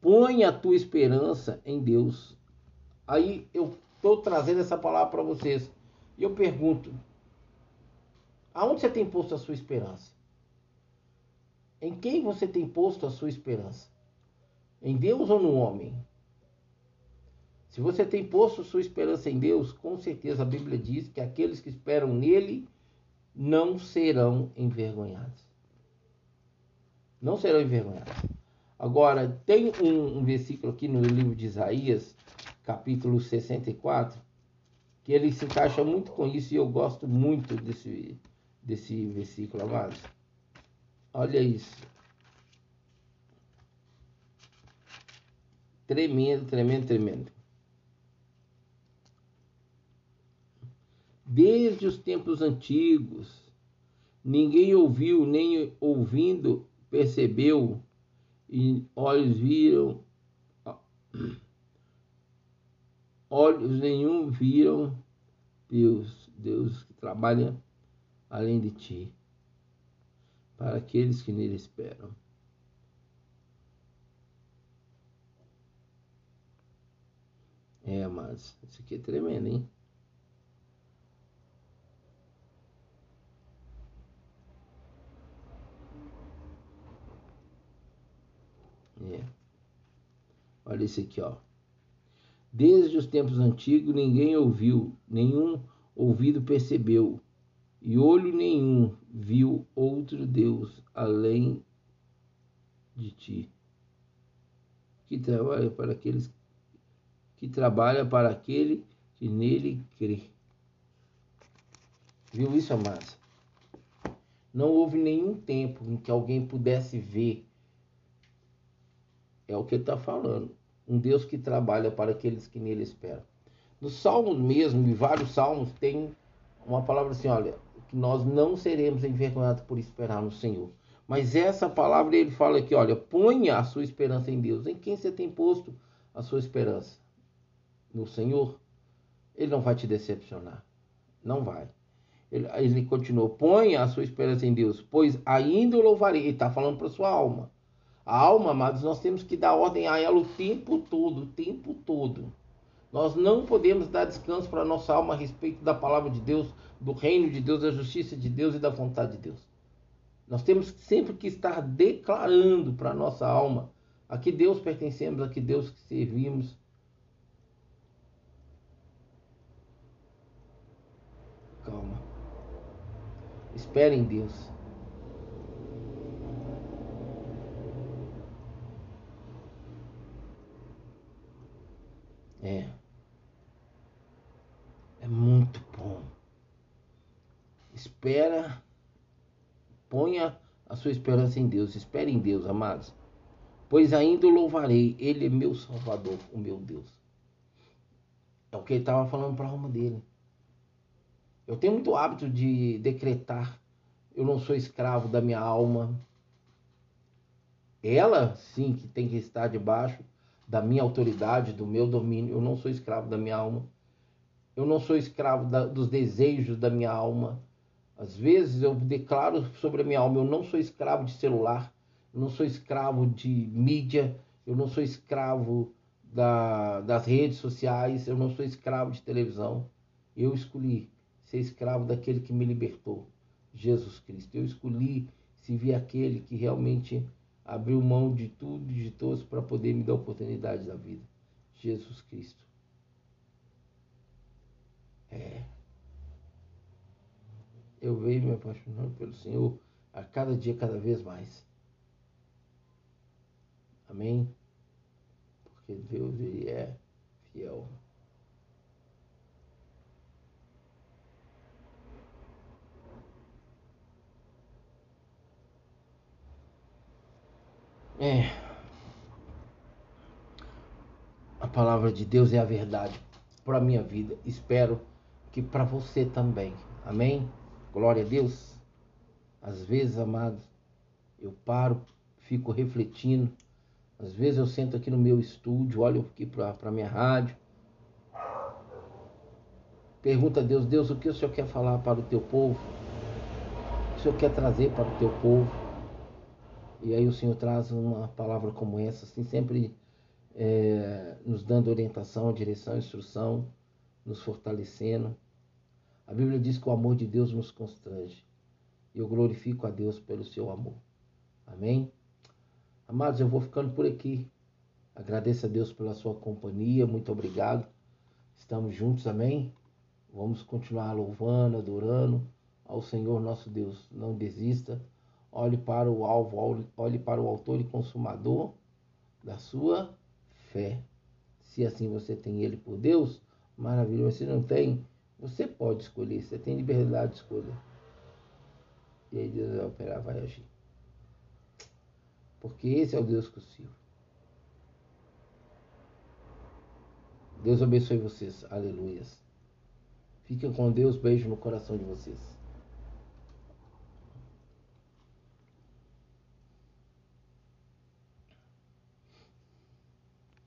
põe 0.00 0.44
a 0.44 0.52
tua 0.52 0.74
esperança 0.74 1.60
em 1.64 1.80
Deus. 1.80 2.36
Aí 3.06 3.48
eu 3.54 3.78
estou 4.02 4.16
trazendo 4.16 4.60
essa 4.60 4.76
palavra 4.76 5.12
para 5.12 5.22
vocês. 5.22 5.70
E 6.18 6.24
eu 6.24 6.34
pergunto: 6.34 6.92
aonde 8.52 8.80
você 8.80 8.90
tem 8.90 9.08
posto 9.08 9.32
a 9.36 9.38
sua 9.38 9.54
esperança? 9.54 10.10
Em 11.80 11.94
quem 11.94 12.22
você 12.22 12.46
tem 12.46 12.68
posto 12.68 13.06
a 13.06 13.10
sua 13.10 13.28
esperança? 13.28 13.88
Em 14.82 14.96
Deus 14.96 15.30
ou 15.30 15.40
no 15.40 15.54
homem? 15.54 15.94
Se 17.68 17.80
você 17.80 18.04
tem 18.04 18.26
posto 18.26 18.64
sua 18.64 18.80
esperança 18.80 19.30
em 19.30 19.38
Deus, 19.38 19.72
com 19.72 19.96
certeza 19.96 20.42
a 20.42 20.46
Bíblia 20.46 20.76
diz 20.76 21.08
que 21.08 21.20
aqueles 21.20 21.60
que 21.60 21.70
esperam 21.70 22.12
nele 22.12 22.68
não 23.34 23.78
serão 23.78 24.50
envergonhados. 24.56 25.48
Não 27.20 27.36
serão 27.36 27.60
envergonhados. 27.60 28.12
Agora, 28.78 29.40
tem 29.46 29.72
um, 29.80 30.18
um 30.18 30.24
versículo 30.24 30.72
aqui 30.72 30.86
no 30.86 31.00
livro 31.00 31.34
de 31.34 31.46
Isaías, 31.46 32.14
capítulo 32.62 33.20
64, 33.20 34.20
que 35.02 35.12
ele 35.12 35.32
se 35.32 35.44
encaixa 35.44 35.82
muito 35.82 36.12
com 36.12 36.26
isso 36.26 36.54
e 36.54 36.56
eu 36.56 36.68
gosto 36.68 37.08
muito 37.08 37.54
desse, 37.56 38.16
desse 38.62 39.06
versículo, 39.06 39.64
amados. 39.64 39.98
Olha 41.12 41.40
isso. 41.40 41.76
Tremendo, 45.86 46.46
tremendo, 46.46 46.86
tremendo. 46.86 47.32
Desde 51.26 51.86
os 51.86 51.98
tempos 51.98 52.40
antigos, 52.40 53.50
ninguém 54.24 54.74
ouviu, 54.74 55.26
nem 55.26 55.72
ouvindo 55.80 56.66
percebeu, 56.90 57.82
e 58.48 58.84
olhos 58.94 59.38
viram, 59.38 60.01
olhos 63.32 63.80
nenhum 63.80 64.30
viram 64.30 64.94
Deus, 65.68 66.30
Deus 66.36 66.82
que 66.84 66.92
trabalha 66.92 67.56
além 68.28 68.60
de 68.60 68.70
ti 68.70 69.12
para 70.56 70.76
aqueles 70.76 71.22
que 71.22 71.32
nele 71.32 71.56
esperam. 71.56 72.14
É, 77.84 78.06
mas 78.06 78.56
isso 78.68 78.82
aqui 78.82 78.96
é 78.96 78.98
tremendo, 78.98 79.46
hein? 79.48 79.68
É. 89.00 89.24
Olha 90.64 90.84
esse 90.84 91.00
aqui, 91.00 91.20
ó. 91.20 91.36
Desde 92.52 92.98
os 92.98 93.06
tempos 93.06 93.38
antigos 93.38 93.94
ninguém 93.94 94.36
ouviu, 94.36 94.94
nenhum 95.08 95.58
ouvido 95.96 96.42
percebeu, 96.42 97.18
e 97.80 97.96
olho 97.96 98.30
nenhum 98.30 98.94
viu 99.10 99.66
outro 99.74 100.26
Deus 100.26 100.82
além 100.94 101.64
de 102.94 103.10
ti, 103.10 103.50
que 105.06 105.18
trabalha 105.18 105.70
para 105.70 105.92
aqueles 105.92 106.30
que 107.36 107.48
trabalha 107.48 108.04
para 108.04 108.30
aquele 108.30 108.84
que 109.14 109.28
nele 109.28 109.82
crê. 109.96 110.22
Viu 112.32 112.54
isso, 112.56 112.72
amados? 112.72 113.18
Não 114.54 114.68
houve 114.68 114.98
nenhum 114.98 115.34
tempo 115.34 115.84
em 115.90 115.96
que 115.96 116.10
alguém 116.10 116.46
pudesse 116.46 116.98
ver. 116.98 117.44
É 119.48 119.56
o 119.56 119.64
que 119.64 119.74
ele 119.74 119.82
está 119.82 119.96
falando. 119.96 120.54
Um 120.92 120.98
Deus 120.98 121.24
que 121.24 121.38
trabalha 121.38 121.90
para 121.90 122.10
aqueles 122.10 122.46
que 122.46 122.60
nele 122.60 122.82
esperam. 122.82 123.22
No 123.80 123.88
Salmos 123.88 124.38
mesmo, 124.38 124.86
e 124.86 124.92
vários 124.92 125.30
salmos, 125.30 125.72
tem 125.80 126.14
uma 126.66 126.82
palavra 126.82 127.12
assim: 127.12 127.28
olha, 127.28 127.54
que 127.88 127.96
nós 127.96 128.26
não 128.26 128.58
seremos 128.58 129.02
envergonhados 129.02 129.62
por 129.62 129.78
esperar 129.78 130.20
no 130.20 130.30
Senhor. 130.30 130.68
Mas 131.08 131.34
essa 131.34 131.66
palavra 131.66 132.14
ele 132.14 132.30
fala 132.30 132.58
aqui, 132.58 132.74
olha, 132.74 132.94
ponha 132.94 133.56
a 133.56 133.64
sua 133.64 133.82
esperança 133.82 134.30
em 134.30 134.38
Deus. 134.38 134.66
Em 134.66 134.74
quem 134.74 134.94
você 134.94 135.10
tem 135.10 135.30
posto 135.30 135.74
a 136.14 136.22
sua 136.22 136.38
esperança? 136.38 136.98
No 137.92 138.06
Senhor? 138.06 138.60
Ele 139.34 139.50
não 139.50 139.62
vai 139.62 139.74
te 139.74 139.86
decepcionar. 139.86 140.62
Não 141.24 141.42
vai. 141.42 141.70
Ele, 142.30 142.46
ele 142.54 142.84
continua, 142.84 143.30
ponha 143.30 143.82
a 143.82 143.88
sua 143.88 144.04
esperança 144.04 144.46
em 144.46 144.52
Deus, 144.52 144.82
pois 144.82 145.18
ainda 145.24 145.78
o 145.78 145.82
louvarei. 145.82 146.20
Ele 146.20 146.30
está 146.32 146.50
falando 146.50 146.76
para 146.76 146.90
sua 146.90 147.08
alma. 147.08 147.50
A 148.04 148.18
alma, 148.18 148.50
amados, 148.50 148.82
nós 148.82 149.00
temos 149.00 149.22
que 149.22 149.36
dar 149.36 149.54
ordem 149.54 149.86
a 149.86 149.98
ela 149.98 150.18
o 150.18 150.24
tempo 150.24 150.78
todo, 150.78 151.22
o 151.22 151.26
tempo 151.26 151.74
todo. 151.86 152.32
Nós 152.92 153.14
não 153.14 153.46
podemos 153.46 153.88
dar 153.88 154.04
descanso 154.04 154.48
para 154.50 154.62
a 154.62 154.66
nossa 154.66 154.92
alma 154.92 155.14
a 155.14 155.16
respeito 155.16 155.64
da 155.64 155.72
palavra 155.72 156.10
de 156.10 156.20
Deus, 156.20 156.48
do 156.80 156.92
reino 156.92 157.30
de 157.30 157.40
Deus, 157.40 157.62
da 157.62 157.70
justiça 157.70 158.16
de 158.16 158.28
Deus 158.28 158.54
e 158.54 158.58
da 158.58 158.68
vontade 158.68 159.12
de 159.12 159.18
Deus. 159.18 159.38
Nós 160.28 160.42
temos 160.42 160.68
sempre 160.68 161.14
que 161.14 161.26
estar 161.26 161.62
declarando 161.62 162.72
para 162.72 162.90
a 162.90 162.94
nossa 162.94 163.26
alma 163.26 163.70
a 164.08 164.18
que 164.18 164.30
Deus 164.30 164.60
pertencemos, 164.60 165.22
a 165.22 165.28
que 165.28 165.40
Deus 165.40 165.70
que 165.70 165.80
servimos. 165.80 166.54
Calma. 171.64 172.02
Espere 173.54 173.94
em 173.94 174.04
Deus. 174.04 174.51
É. 182.42 182.68
É 185.00 185.06
muito 185.06 185.60
bom. 185.76 186.02
Espera, 187.72 188.62
ponha 189.88 190.36
a 190.68 190.74
sua 190.74 190.90
esperança 190.90 191.38
em 191.38 191.48
Deus. 191.48 191.74
Espere 191.76 192.10
em 192.10 192.18
Deus, 192.18 192.46
amados. 192.46 192.92
Pois 193.68 193.92
ainda 193.92 194.26
o 194.26 194.30
louvarei. 194.30 194.96
Ele 194.98 195.26
é 195.26 195.28
meu 195.28 195.54
Salvador, 195.54 196.18
o 196.32 196.38
meu 196.38 196.58
Deus. 196.58 197.00
É 198.50 198.56
o 198.56 198.62
que 198.62 198.74
ele 198.74 198.82
estava 198.82 199.08
falando 199.08 199.36
para 199.36 199.46
a 199.46 199.50
alma 199.50 199.68
dele. 199.68 200.02
Eu 201.46 201.56
tenho 201.56 201.74
muito 201.74 201.94
hábito 201.94 202.28
de 202.28 202.78
decretar. 202.78 203.60
Eu 204.14 204.24
não 204.24 204.38
sou 204.38 204.54
escravo 204.54 205.08
da 205.08 205.20
minha 205.20 205.40
alma. 205.40 205.98
Ela, 207.82 208.34
sim, 208.36 208.74
que 208.74 208.86
tem 208.86 209.08
que 209.08 209.16
estar 209.16 209.48
debaixo 209.48 210.04
da 210.46 210.60
minha 210.60 210.82
autoridade, 210.82 211.52
do 211.52 211.66
meu 211.66 211.86
domínio. 211.86 212.34
Eu 212.34 212.40
não 212.40 212.56
sou 212.56 212.70
escravo 212.70 213.08
da 213.08 213.16
minha 213.16 213.36
alma. 213.36 213.64
Eu 214.54 214.66
não 214.66 214.78
sou 214.80 214.96
escravo 214.96 215.48
da, 215.48 215.66
dos 215.66 215.88
desejos 215.88 216.58
da 216.58 216.68
minha 216.68 216.90
alma. 216.90 217.40
Às 217.96 218.16
vezes 218.16 218.62
eu 218.62 218.74
declaro 218.74 219.44
sobre 219.60 219.82
a 219.82 219.84
minha 219.84 220.00
alma: 220.00 220.18
eu 220.18 220.24
não 220.24 220.44
sou 220.44 220.58
escravo 220.58 221.04
de 221.04 221.12
celular, 221.12 221.72
eu 222.12 222.20
não 222.20 222.28
sou 222.28 222.44
escravo 222.44 223.06
de 223.06 223.28
mídia, 223.28 224.16
eu 224.46 224.54
não 224.54 224.68
sou 224.68 224.82
escravo 224.82 225.72
da, 226.02 226.80
das 226.80 227.06
redes 227.06 227.38
sociais, 227.38 228.06
eu 228.06 228.16
não 228.16 228.30
sou 228.34 228.44
escravo 228.44 228.90
de 228.90 229.00
televisão. 229.00 229.66
Eu 230.14 230.34
escolhi 230.34 230.90
ser 231.24 231.38
escravo 231.38 231.86
daquele 231.86 232.20
que 232.20 232.32
me 232.32 232.44
libertou, 232.44 233.06
Jesus 233.54 233.98
Cristo. 234.00 234.36
Eu 234.36 234.44
escolhi 234.44 235.08
servir 235.36 235.74
aquele 235.74 236.20
que 236.20 236.36
realmente 236.36 237.02
abriu 237.44 237.80
mão 237.80 238.14
de 238.14 238.28
tudo 238.28 238.70
e 238.70 238.74
de 238.74 238.90
todos 238.90 239.22
para 239.22 239.42
poder 239.42 239.72
me 239.74 239.82
dar 239.82 239.92
a 239.92 239.96
oportunidade 239.96 240.66
da 240.66 240.76
vida, 240.76 241.04
Jesus 241.54 242.00
Cristo. 242.02 242.44
É. 245.10 245.44
Eu 247.80 247.96
venho 247.96 248.22
me 248.22 248.34
apaixonando 248.34 248.94
pelo 248.94 249.14
Senhor 249.14 249.58
a 249.92 250.02
cada 250.02 250.36
dia, 250.36 250.56
cada 250.56 250.78
vez 250.78 251.02
mais. 251.02 251.46
Amém? 253.88 254.34
Porque 255.44 255.74
Deus 255.74 256.18
ele 256.20 256.48
é 256.48 256.78
fiel. 257.32 257.68
É. 268.04 268.28
A 271.40 271.46
palavra 271.46 271.92
de 271.92 272.04
Deus 272.04 272.32
é 272.32 272.38
a 272.40 272.44
verdade 272.44 273.00
para 273.44 273.58
a 273.58 273.60
minha 273.60 273.80
vida. 273.80 274.16
Espero 274.26 274.80
que 275.30 275.40
para 275.40 275.62
você 275.62 276.04
também. 276.04 276.52
Amém? 276.84 277.30
Glória 277.72 278.02
a 278.02 278.04
Deus. 278.04 278.56
Às 279.40 279.62
vezes, 279.62 279.98
amados, 279.98 280.42
eu 281.20 281.32
paro, 281.44 281.80
fico 282.16 282.50
refletindo. 282.50 283.30
Às 284.00 284.12
vezes 284.12 284.38
eu 284.38 284.46
sento 284.46 284.76
aqui 284.76 284.90
no 284.90 284.98
meu 284.98 285.20
estúdio, 285.20 285.82
olho 285.82 286.00
aqui 286.12 286.26
para 286.26 286.56
a 286.60 286.72
minha 286.72 286.88
rádio. 286.88 287.36
Pergunta 290.02 290.40
a 290.40 290.42
Deus, 290.42 290.66
Deus, 290.66 290.90
o 290.90 290.96
que 290.96 291.08
o 291.08 291.14
Senhor 291.14 291.32
quer 291.32 291.46
falar 291.46 291.78
para 291.78 292.00
o 292.00 292.02
teu 292.02 292.20
povo? 292.20 292.58
O 293.96 294.00
Senhor 294.00 294.16
quer 294.16 294.34
trazer 294.34 294.72
para 294.72 294.88
o 294.88 294.98
teu 294.98 295.10
povo? 295.20 295.61
E 296.84 296.94
aí 296.94 297.06
o 297.06 297.12
Senhor 297.12 297.36
traz 297.36 297.70
uma 297.70 298.08
palavra 298.08 298.50
como 298.50 298.78
essa, 298.78 299.04
assim, 299.04 299.22
sempre 299.22 299.72
é, 300.34 301.16
nos 301.24 301.44
dando 301.44 301.70
orientação, 301.70 302.32
direção, 302.32 302.76
instrução, 302.76 303.46
nos 304.04 304.20
fortalecendo. 304.22 305.16
A 306.06 306.12
Bíblia 306.12 306.40
diz 306.40 306.58
que 306.58 306.68
o 306.68 306.72
amor 306.72 306.96
de 306.96 307.06
Deus 307.06 307.32
nos 307.32 307.52
constrange. 307.52 308.26
E 308.94 308.98
eu 308.98 309.06
glorifico 309.06 309.66
a 309.66 309.70
Deus 309.70 310.00
pelo 310.00 310.24
seu 310.24 310.50
amor. 310.50 310.74
Amém? 311.46 311.90
Amados, 312.88 313.20
eu 313.20 313.28
vou 313.28 313.40
ficando 313.40 313.72
por 313.72 313.86
aqui. 313.86 314.28
Agradeço 314.94 315.46
a 315.46 315.48
Deus 315.48 315.72
pela 315.72 315.94
sua 315.94 316.14
companhia. 316.14 316.86
Muito 316.86 317.12
obrigado. 317.12 317.66
Estamos 318.36 318.74
juntos, 318.74 319.06
amém? 319.06 319.52
Vamos 320.12 320.42
continuar 320.42 320.92
louvando, 320.92 321.56
adorando 321.56 322.26
ao 322.64 322.82
Senhor 322.82 323.20
nosso 323.20 323.48
Deus. 323.48 323.88
Não 323.90 324.14
desista. 324.14 324.82
Olhe 325.34 325.56
para 325.56 325.90
o 325.90 326.04
alvo, 326.04 326.68
olhe 326.76 326.98
para 326.98 327.18
o 327.18 327.26
autor 327.26 327.58
e 327.58 327.64
consumador 327.64 328.52
da 329.24 329.38
sua 329.38 329.96
fé. 330.52 330.82
Se 331.40 331.64
assim 331.64 331.88
você 331.90 332.14
tem 332.14 332.42
ele 332.42 332.58
por 332.58 332.76
Deus, 332.76 333.22
maravilha. 333.56 334.10
Se 334.10 334.26
não 334.26 334.42
tem, 334.42 334.86
você 335.18 335.46
pode 335.46 335.84
escolher. 335.84 336.22
Você 336.22 336.38
tem 336.38 336.54
liberdade 336.54 337.12
de 337.12 337.18
escolha. 337.18 337.56
E 339.10 339.18
aí 339.18 339.28
Deus 339.28 339.56
vai 339.56 339.66
operar, 339.66 340.02
vai 340.02 340.18
agir. 340.18 340.44
Porque 342.38 342.68
esse 342.68 342.94
é 342.94 342.98
o 343.00 343.04
Deus 343.04 343.28
que 343.28 343.38
eu 343.38 343.42
sirvo. 343.42 343.74
Deus 347.42 347.62
abençoe 347.62 347.98
vocês. 347.98 348.44
Aleluias. 348.50 349.18
Fiquem 350.24 350.52
com 350.52 350.70
Deus. 350.70 350.96
Beijo 350.96 351.28
no 351.28 351.36
coração 351.36 351.76
de 351.76 351.84
vocês. 351.84 352.31